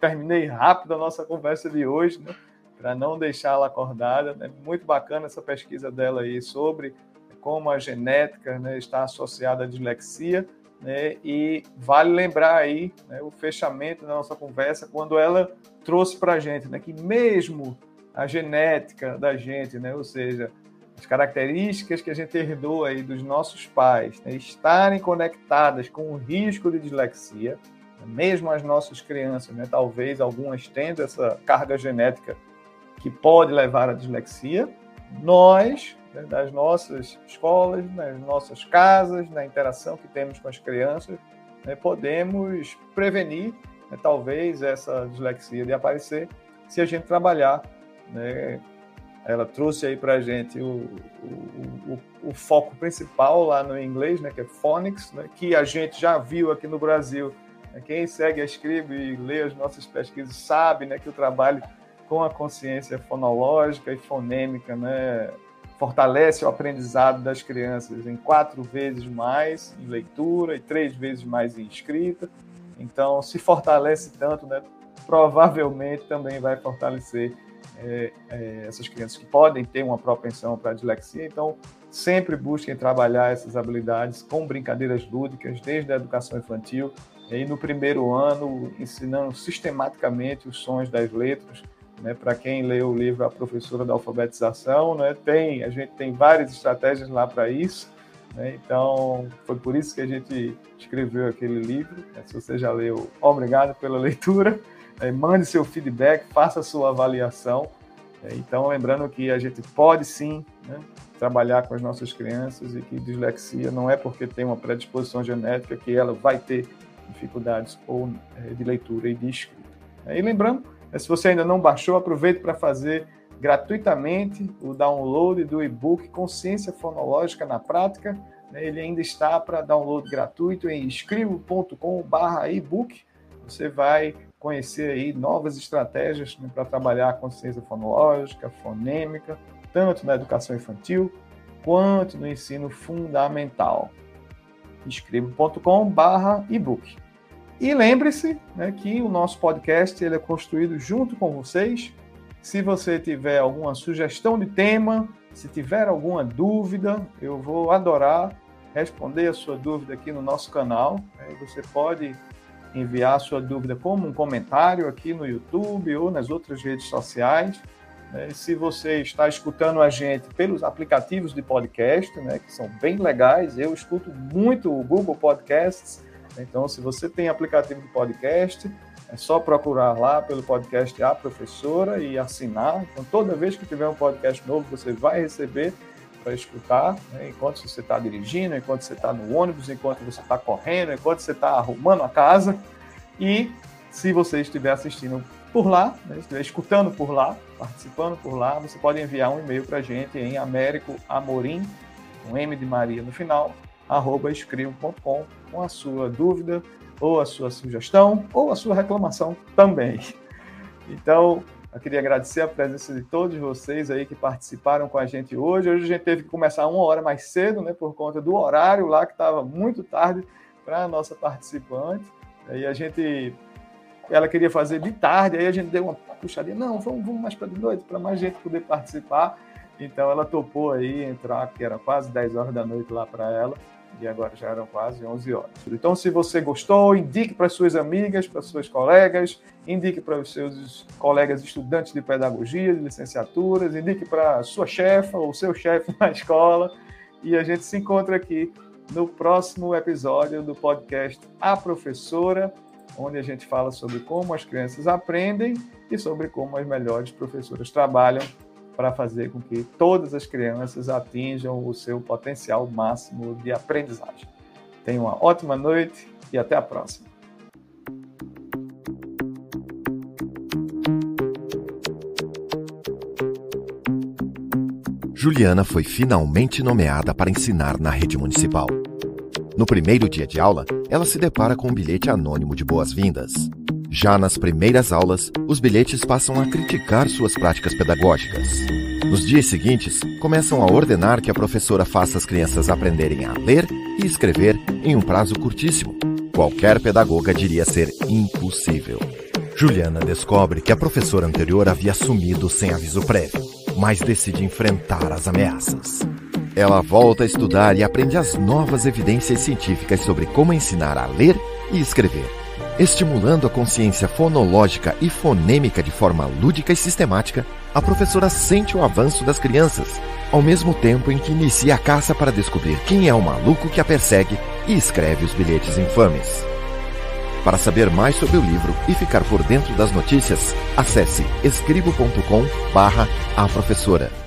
terminei 0.00 0.46
rápido 0.46 0.94
a 0.94 0.98
nossa 0.98 1.24
conversa 1.24 1.68
de 1.70 1.86
hoje, 1.86 2.20
né? 2.20 2.34
para 2.78 2.94
não 2.94 3.18
deixá-la 3.18 3.66
acordada. 3.66 4.34
Né? 4.34 4.50
muito 4.64 4.84
bacana 4.84 5.26
essa 5.26 5.42
pesquisa 5.42 5.90
dela 5.90 6.22
aí 6.22 6.40
sobre 6.42 6.94
como 7.40 7.70
a 7.70 7.78
genética 7.78 8.58
né, 8.58 8.76
está 8.76 9.04
associada 9.04 9.64
à 9.64 9.66
dislexia. 9.66 10.46
Né? 10.80 11.16
E 11.24 11.62
vale 11.76 12.10
lembrar 12.10 12.56
aí 12.56 12.92
né, 13.08 13.22
o 13.22 13.30
fechamento 13.30 14.04
da 14.04 14.14
nossa 14.14 14.34
conversa, 14.34 14.88
quando 14.90 15.18
ela 15.18 15.50
trouxe 15.84 16.16
para 16.16 16.34
a 16.34 16.40
gente 16.40 16.68
né, 16.68 16.78
que 16.78 16.92
mesmo 16.92 17.78
a 18.12 18.26
genética 18.26 19.16
da 19.16 19.36
gente, 19.36 19.78
né, 19.78 19.94
ou 19.94 20.02
seja, 20.02 20.50
as 20.98 21.04
características 21.04 22.00
que 22.00 22.10
a 22.10 22.14
gente 22.14 22.36
herdou 22.36 22.84
aí 22.84 23.02
dos 23.02 23.22
nossos 23.22 23.66
pais, 23.66 24.20
né, 24.22 24.32
estarem 24.34 24.98
conectadas 24.98 25.88
com 25.88 26.12
o 26.12 26.16
risco 26.16 26.70
de 26.70 26.78
dislexia, 26.78 27.58
mesmo 28.06 28.50
as 28.50 28.62
nossas 28.62 29.00
crianças, 29.00 29.54
né, 29.54 29.66
talvez 29.70 30.20
algumas 30.20 30.68
tendo 30.68 31.02
essa 31.02 31.38
carga 31.44 31.76
genética 31.76 32.36
que 33.00 33.10
pode 33.10 33.52
levar 33.52 33.88
à 33.88 33.92
dislexia, 33.92 34.68
nós, 35.22 35.96
né, 36.14 36.22
das 36.22 36.50
nossas 36.52 37.18
escolas, 37.26 37.84
nas 37.94 38.18
nossas 38.20 38.64
casas, 38.64 39.28
na 39.30 39.44
interação 39.44 39.96
que 39.96 40.08
temos 40.08 40.38
com 40.38 40.48
as 40.48 40.58
crianças, 40.58 41.18
né, 41.64 41.74
podemos 41.76 42.76
prevenir, 42.94 43.52
né, 43.90 43.98
talvez, 44.02 44.62
essa 44.62 45.06
dislexia 45.10 45.64
de 45.64 45.72
aparecer 45.72 46.28
se 46.68 46.80
a 46.80 46.86
gente 46.86 47.04
trabalhar. 47.04 47.62
Né, 48.12 48.60
ela 49.24 49.44
trouxe 49.44 49.86
aí 49.86 49.96
para 49.96 50.14
a 50.14 50.20
gente 50.20 50.60
o, 50.60 50.88
o, 51.22 51.92
o, 51.92 52.28
o, 52.30 52.34
foco 52.34 52.76
principal 52.76 53.42
lá 53.44 53.62
no 53.62 53.78
inglês, 53.78 54.20
né, 54.20 54.30
que 54.30 54.40
é 54.40 54.44
phonics, 54.44 55.12
né, 55.12 55.28
que 55.34 55.54
a 55.54 55.64
gente 55.64 56.00
já 56.00 56.16
viu 56.16 56.52
aqui 56.52 56.68
no 56.68 56.78
Brasil. 56.78 57.34
Quem 57.80 58.06
segue 58.06 58.40
a 58.40 58.44
e 58.44 59.16
lê 59.16 59.42
as 59.42 59.54
nossas 59.54 59.86
pesquisas 59.86 60.36
sabe 60.36 60.86
né, 60.86 60.98
que 60.98 61.08
o 61.08 61.12
trabalho 61.12 61.62
com 62.08 62.22
a 62.22 62.30
consciência 62.30 62.98
fonológica 62.98 63.92
e 63.92 63.98
fonêmica, 63.98 64.76
né, 64.76 65.30
fortalece 65.78 66.44
o 66.44 66.48
aprendizado 66.48 67.22
das 67.22 67.42
crianças 67.42 68.06
em 68.06 68.16
quatro 68.16 68.62
vezes 68.62 69.04
mais 69.04 69.74
em 69.78 69.86
leitura 69.86 70.56
e 70.56 70.60
três 70.60 70.94
vezes 70.94 71.24
mais 71.24 71.58
em 71.58 71.66
escrita. 71.66 72.30
Então, 72.78 73.20
se 73.22 73.38
fortalece 73.38 74.12
tanto, 74.18 74.46
né, 74.46 74.62
provavelmente 75.06 76.04
também 76.04 76.40
vai 76.40 76.56
fortalecer 76.56 77.34
é, 77.78 78.12
é, 78.30 78.64
essas 78.66 78.88
crianças 78.88 79.18
que 79.18 79.26
podem 79.26 79.64
ter 79.64 79.82
uma 79.82 79.98
propensão 79.98 80.56
para 80.56 80.70
a 80.70 80.74
dislexia. 80.74 81.26
Então, 81.26 81.56
sempre 81.90 82.36
busquem 82.36 82.76
trabalhar 82.76 83.32
essas 83.32 83.56
habilidades 83.56 84.22
com 84.22 84.46
brincadeiras 84.46 85.06
lúdicas 85.10 85.60
desde 85.60 85.92
a 85.92 85.96
educação 85.96 86.38
infantil 86.38 86.92
e 87.30 87.44
no 87.44 87.56
primeiro 87.56 88.14
ano 88.14 88.72
ensinando 88.78 89.34
sistematicamente 89.34 90.48
os 90.48 90.58
sons 90.58 90.88
das 90.88 91.10
letras 91.12 91.62
né, 92.00 92.14
Para 92.14 92.34
quem 92.34 92.62
leu 92.62 92.90
o 92.90 92.96
livro 92.96 93.24
A 93.24 93.30
Professora 93.30 93.84
da 93.84 93.92
Alfabetização, 93.92 94.94
né, 94.94 95.14
tem, 95.24 95.64
a 95.64 95.70
gente 95.70 95.92
tem 95.92 96.12
várias 96.12 96.52
estratégias 96.52 97.08
lá 97.08 97.26
para 97.26 97.48
isso. 97.48 97.90
Né, 98.34 98.58
então, 98.62 99.28
foi 99.44 99.56
por 99.56 99.74
isso 99.76 99.94
que 99.94 100.00
a 100.00 100.06
gente 100.06 100.56
escreveu 100.78 101.28
aquele 101.28 101.60
livro. 101.60 101.96
Né, 102.14 102.22
se 102.26 102.34
você 102.34 102.58
já 102.58 102.70
leu, 102.70 103.10
obrigado 103.20 103.74
pela 103.76 103.98
leitura. 103.98 104.58
é, 105.00 105.10
mande 105.10 105.46
seu 105.46 105.64
feedback, 105.64 106.26
faça 106.32 106.62
sua 106.62 106.90
avaliação. 106.90 107.68
É, 108.22 108.34
então, 108.34 108.68
lembrando 108.68 109.08
que 109.08 109.30
a 109.30 109.38
gente 109.38 109.62
pode 109.62 110.04
sim 110.04 110.44
né, 110.68 110.78
trabalhar 111.18 111.66
com 111.66 111.74
as 111.74 111.80
nossas 111.80 112.12
crianças 112.12 112.74
e 112.74 112.82
que 112.82 113.00
dislexia 113.00 113.70
não 113.70 113.90
é 113.90 113.96
porque 113.96 114.26
tem 114.26 114.44
uma 114.44 114.56
predisposição 114.56 115.24
genética 115.24 115.76
que 115.76 115.96
ela 115.96 116.12
vai 116.12 116.38
ter 116.38 116.68
dificuldades 117.08 117.78
ou 117.86 118.08
é, 118.36 118.54
de 118.54 118.64
leitura 118.64 119.08
e 119.08 119.14
de 119.14 119.28
escrita. 119.28 119.70
E 120.08 120.22
lembrando, 120.22 120.62
né, 120.90 120.98
se 120.98 121.08
você 121.08 121.28
ainda 121.28 121.44
não 121.44 121.60
baixou, 121.60 121.96
aproveite 121.96 122.40
para 122.40 122.54
fazer 122.54 123.06
gratuitamente 123.40 124.48
o 124.62 124.72
download 124.72 125.44
do 125.44 125.62
e-book 125.62 126.08
Consciência 126.08 126.72
Fonológica 126.72 127.44
na 127.44 127.58
Prática. 127.58 128.16
Né, 128.50 128.64
ele 128.64 128.80
ainda 128.80 129.00
está 129.00 129.38
para 129.40 129.60
download 129.60 130.10
gratuito 130.10 130.68
em 130.68 130.86
escrivo.com/ebook. 130.86 133.04
Você 133.46 133.68
vai 133.68 134.14
conhecer 134.38 134.90
aí 134.90 135.12
novas 135.12 135.56
estratégias 135.56 136.38
né, 136.38 136.48
para 136.52 136.64
trabalhar 136.64 137.10
a 137.10 137.12
consciência 137.12 137.62
fonológica, 137.62 138.50
fonêmica, 138.62 139.38
tanto 139.72 140.06
na 140.06 140.14
educação 140.14 140.54
infantil 140.54 141.12
quanto 141.64 142.16
no 142.16 142.28
ensino 142.28 142.70
fundamental. 142.70 143.90
escribo.com/ebook. 144.86 146.96
E 147.60 147.74
lembre-se 147.74 148.38
né, 148.54 148.72
que 148.72 149.00
o 149.00 149.08
nosso 149.08 149.38
podcast 149.38 150.04
ele 150.04 150.16
é 150.16 150.18
construído 150.18 150.78
junto 150.78 151.16
com 151.16 151.32
vocês. 151.32 151.92
Se 152.42 152.60
você 152.62 152.98
tiver 152.98 153.38
alguma 153.38 153.74
sugestão 153.74 154.38
de 154.38 154.46
tema, 154.46 155.08
se 155.32 155.48
tiver 155.48 155.88
alguma 155.88 156.22
dúvida, 156.22 157.06
eu 157.20 157.40
vou 157.40 157.70
adorar 157.70 158.36
responder 158.76 159.26
a 159.26 159.32
sua 159.32 159.56
dúvida 159.56 159.94
aqui 159.94 160.12
no 160.12 160.20
nosso 160.20 160.50
canal. 160.50 161.00
Você 161.40 161.62
pode 161.72 162.14
enviar 162.74 163.16
a 163.16 163.18
sua 163.18 163.40
dúvida 163.40 163.74
como 163.74 164.06
um 164.06 164.12
comentário 164.12 164.86
aqui 164.86 165.14
no 165.14 165.26
YouTube 165.26 165.96
ou 165.96 166.10
nas 166.10 166.28
outras 166.28 166.62
redes 166.62 166.84
sociais. 166.84 167.58
Né? 168.12 168.30
Se 168.30 168.54
você 168.54 169.00
está 169.00 169.28
escutando 169.28 169.80
a 169.82 169.90
gente 169.90 170.26
pelos 170.34 170.62
aplicativos 170.62 171.34
de 171.34 171.42
podcast, 171.42 172.18
né, 172.20 172.38
que 172.38 172.52
são 172.52 172.68
bem 172.80 172.96
legais, 172.96 173.58
eu 173.58 173.72
escuto 173.74 174.10
muito 174.10 174.72
o 174.72 174.82
Google 174.82 175.14
Podcasts 175.14 176.06
então, 176.38 176.68
se 176.68 176.80
você 176.80 177.08
tem 177.08 177.28
aplicativo 177.28 177.80
de 177.80 177.88
podcast, 177.88 178.70
é 179.08 179.16
só 179.16 179.38
procurar 179.38 179.92
lá 179.98 180.20
pelo 180.20 180.42
podcast 180.42 181.00
A 181.02 181.14
Professora 181.14 181.98
e 181.98 182.18
assinar. 182.18 182.84
Então, 182.92 183.04
toda 183.10 183.34
vez 183.34 183.56
que 183.56 183.64
tiver 183.64 183.88
um 183.88 183.94
podcast 183.94 184.46
novo, 184.46 184.66
você 184.70 184.92
vai 184.92 185.20
receber 185.20 185.72
para 186.22 186.34
escutar, 186.34 186.96
né? 187.12 187.28
enquanto 187.28 187.60
você 187.60 187.80
está 187.80 187.98
dirigindo, 187.98 188.56
enquanto 188.56 188.82
você 188.82 188.94
está 188.94 189.12
no 189.12 189.36
ônibus, 189.36 189.68
enquanto 189.68 190.00
você 190.00 190.20
está 190.20 190.36
correndo, 190.36 190.92
enquanto 190.92 191.20
você 191.20 191.30
está 191.30 191.50
arrumando 191.50 192.02
a 192.02 192.08
casa. 192.08 192.58
E 193.18 193.50
se 193.90 194.12
você 194.12 194.40
estiver 194.40 194.72
assistindo 194.72 195.22
por 195.52 195.68
lá, 195.68 195.94
né? 196.06 196.18
estiver 196.18 196.40
escutando 196.40 196.90
por 196.90 197.10
lá, 197.12 197.36
participando 197.58 198.16
por 198.18 198.34
lá, 198.34 198.58
você 198.58 198.78
pode 198.78 199.00
enviar 199.00 199.30
um 199.30 199.40
e-mail 199.40 199.64
para 199.64 199.78
a 199.78 199.82
gente 199.82 200.18
em 200.18 200.36
Américo 200.36 200.96
Amorim, 201.08 201.62
um 202.30 202.36
M 202.36 202.54
de 202.56 202.66
Maria 202.66 203.02
no 203.02 203.12
final, 203.12 203.52
arroba 203.88 204.30
escrivo.com 204.30 205.24
com 205.50 205.62
a 205.62 205.68
sua 205.68 206.08
dúvida, 206.08 206.62
ou 207.00 207.20
a 207.20 207.26
sua 207.26 207.50
sugestão, 207.50 208.24
ou 208.32 208.50
a 208.50 208.56
sua 208.56 208.74
reclamação 208.74 209.36
também. 209.54 210.00
Então, 210.88 211.42
eu 211.72 211.80
queria 211.80 211.98
agradecer 211.98 212.40
a 212.40 212.48
presença 212.48 212.94
de 212.94 213.02
todos 213.02 213.36
vocês 213.36 213.90
aí 213.90 214.06
que 214.06 214.14
participaram 214.14 214.88
com 214.88 214.96
a 214.96 215.04
gente 215.04 215.36
hoje. 215.36 215.68
Hoje 215.68 215.84
a 215.84 215.86
gente 215.88 216.02
teve 216.02 216.22
que 216.22 216.28
começar 216.28 216.66
uma 216.66 216.82
hora 216.82 217.02
mais 217.02 217.24
cedo, 217.24 217.60
né, 217.60 217.72
por 217.72 217.94
conta 217.94 218.20
do 218.20 218.34
horário 218.34 218.86
lá 218.86 219.04
que 219.04 219.12
estava 219.12 219.42
muito 219.42 219.84
tarde 219.84 220.26
para 220.64 220.84
a 220.84 220.88
nossa 220.88 221.14
participante. 221.14 222.04
Aí 222.48 222.64
a 222.64 222.72
gente, 222.72 223.34
ela 224.10 224.28
queria 224.28 224.50
fazer 224.50 224.80
de 224.80 224.92
tarde, 224.92 225.36
aí 225.36 225.46
a 225.46 225.52
gente 225.52 225.68
deu 225.68 225.84
uma 225.84 225.94
puxadinha, 225.94 226.54
não, 226.54 226.78
vamos, 226.80 227.04
vamos 227.04 227.20
mais 227.20 227.34
para 227.34 227.48
de 227.48 227.58
noite, 227.58 227.84
para 227.84 227.98
mais 227.98 228.18
gente 228.20 228.38
poder 228.38 228.62
participar. 228.62 229.38
Então 229.78 230.10
ela 230.10 230.24
topou 230.24 230.72
aí 230.72 231.04
entrar, 231.04 231.46
que 231.52 231.62
era 231.62 231.78
quase 231.78 232.10
10 232.10 232.36
horas 232.36 232.54
da 232.54 232.64
noite 232.64 232.92
lá 232.92 233.06
para 233.06 233.30
ela 233.30 233.54
e 234.00 234.06
agora 234.06 234.32
já 234.34 234.48
eram 234.48 234.66
quase 234.66 235.04
11 235.04 235.32
horas. 235.32 235.50
Então, 235.66 235.94
se 235.94 236.10
você 236.10 236.40
gostou, 236.40 236.94
indique 236.94 237.34
para 237.34 237.48
suas 237.48 237.74
amigas, 237.74 238.26
para 238.26 238.42
suas 238.42 238.68
colegas, 238.68 239.40
indique 239.66 240.00
para 240.00 240.18
os 240.18 240.32
seus 240.32 240.86
colegas 240.98 241.42
estudantes 241.42 241.92
de 241.92 242.02
pedagogia, 242.02 242.74
de 242.74 242.80
licenciaturas, 242.80 243.74
indique 243.74 244.04
para 244.04 244.42
sua 244.42 244.66
chefa 244.66 245.16
ou 245.16 245.32
seu 245.32 245.54
chefe 245.54 245.94
na 245.98 246.10
escola. 246.10 246.72
E 247.22 247.36
a 247.36 247.42
gente 247.42 247.64
se 247.64 247.76
encontra 247.76 248.16
aqui 248.16 248.52
no 248.92 249.08
próximo 249.08 249.74
episódio 249.74 250.42
do 250.42 250.54
podcast 250.54 251.20
A 251.40 251.56
Professora, 251.56 252.52
onde 252.98 253.18
a 253.18 253.22
gente 253.22 253.46
fala 253.46 253.70
sobre 253.70 254.00
como 254.00 254.34
as 254.34 254.44
crianças 254.44 254.86
aprendem 254.86 255.54
e 255.90 255.98
sobre 255.98 256.28
como 256.28 256.56
as 256.56 256.66
melhores 256.66 257.10
professoras 257.10 257.70
trabalham 257.70 258.22
para 258.76 258.92
fazer 258.92 259.30
com 259.30 259.40
que 259.40 259.64
todas 259.78 260.12
as 260.12 260.26
crianças 260.26 260.88
atinjam 260.88 261.66
o 261.66 261.72
seu 261.72 262.00
potencial 262.00 262.66
máximo 262.66 263.34
de 263.36 263.50
aprendizagem. 263.50 264.28
Tenha 264.84 265.00
uma 265.00 265.16
ótima 265.24 265.56
noite 265.56 266.06
e 266.32 266.38
até 266.38 266.54
a 266.54 266.62
próxima. 266.62 267.06
Juliana 275.14 275.64
foi 275.64 275.82
finalmente 275.82 276.62
nomeada 276.62 277.12
para 277.12 277.28
ensinar 277.28 277.80
na 277.80 277.90
rede 277.90 278.16
municipal. 278.16 278.68
No 279.56 279.64
primeiro 279.64 280.06
dia 280.06 280.26
de 280.26 280.38
aula, 280.38 280.66
ela 280.90 281.06
se 281.06 281.18
depara 281.18 281.56
com 281.56 281.68
um 281.68 281.74
bilhete 281.74 282.10
anônimo 282.10 282.54
de 282.54 282.62
boas-vindas. 282.62 283.32
Já 283.90 284.18
nas 284.18 284.36
primeiras 284.36 284.92
aulas, 284.92 285.32
os 285.48 285.60
bilhetes 285.60 286.04
passam 286.04 286.38
a 286.38 286.46
criticar 286.46 287.08
suas 287.08 287.32
práticas 287.32 287.74
pedagógicas. 287.74 288.46
Nos 289.06 289.26
dias 289.26 289.46
seguintes, 289.46 290.00
começam 290.20 290.62
a 290.62 290.70
ordenar 290.70 291.22
que 291.22 291.30
a 291.30 291.34
professora 291.34 291.86
faça 291.86 292.18
as 292.18 292.26
crianças 292.26 292.68
aprenderem 292.68 293.24
a 293.24 293.32
ler 293.32 293.66
e 293.98 294.04
escrever 294.04 294.60
em 294.84 294.94
um 294.94 295.00
prazo 295.00 295.34
curtíssimo. 295.36 295.96
Qualquer 296.34 296.78
pedagoga 296.78 297.32
diria 297.32 297.64
ser 297.64 297.88
impossível. 298.06 299.00
Juliana 299.56 300.00
descobre 300.00 300.60
que 300.60 300.70
a 300.70 300.76
professora 300.76 301.26
anterior 301.26 301.66
havia 301.66 301.94
sumido 301.94 302.50
sem 302.50 302.74
aviso 302.74 303.00
prévio, 303.00 303.42
mas 303.78 304.00
decide 304.00 304.44
enfrentar 304.44 305.10
as 305.12 305.26
ameaças. 305.26 306.00
Ela 306.56 306.80
volta 306.80 307.22
a 307.22 307.26
estudar 307.26 307.76
e 307.76 307.84
aprende 307.84 308.16
as 308.16 308.34
novas 308.34 308.86
evidências 308.86 309.40
científicas 309.40 310.00
sobre 310.00 310.26
como 310.26 310.52
ensinar 310.52 310.98
a 310.98 311.06
ler 311.06 311.38
e 311.70 311.78
escrever 311.78 312.28
Estimulando 312.78 313.46
a 313.46 313.50
consciência 313.50 314.06
fonológica 314.06 314.94
e 315.00 315.08
fonêmica 315.08 315.82
de 315.82 315.90
forma 315.90 316.26
lúdica 316.26 316.74
e 316.74 316.76
sistemática, 316.76 317.46
a 317.74 317.80
professora 317.80 318.28
sente 318.28 318.76
o 318.76 318.84
avanço 318.84 319.24
das 319.24 319.38
crianças, 319.38 319.98
ao 320.30 320.42
mesmo 320.42 320.74
tempo 320.74 321.10
em 321.10 321.16
que 321.16 321.32
inicia 321.32 321.74
a 321.74 321.78
caça 321.78 322.14
para 322.14 322.30
descobrir 322.30 322.78
quem 322.86 323.08
é 323.08 323.14
o 323.14 323.22
maluco 323.22 323.70
que 323.70 323.80
a 323.80 323.84
persegue 323.84 324.38
e 324.66 324.76
escreve 324.76 325.24
os 325.24 325.32
bilhetes 325.32 325.78
infames. 325.78 326.44
Para 327.42 327.56
saber 327.56 327.88
mais 327.88 328.16
sobre 328.16 328.36
o 328.36 328.42
livro 328.42 328.76
e 328.88 328.92
ficar 328.92 329.24
por 329.24 329.42
dentro 329.42 329.72
das 329.74 329.90
notícias, 329.92 330.54
acesse 330.76 331.24
escribo.com/a 331.42 333.48
professora. 333.48 334.25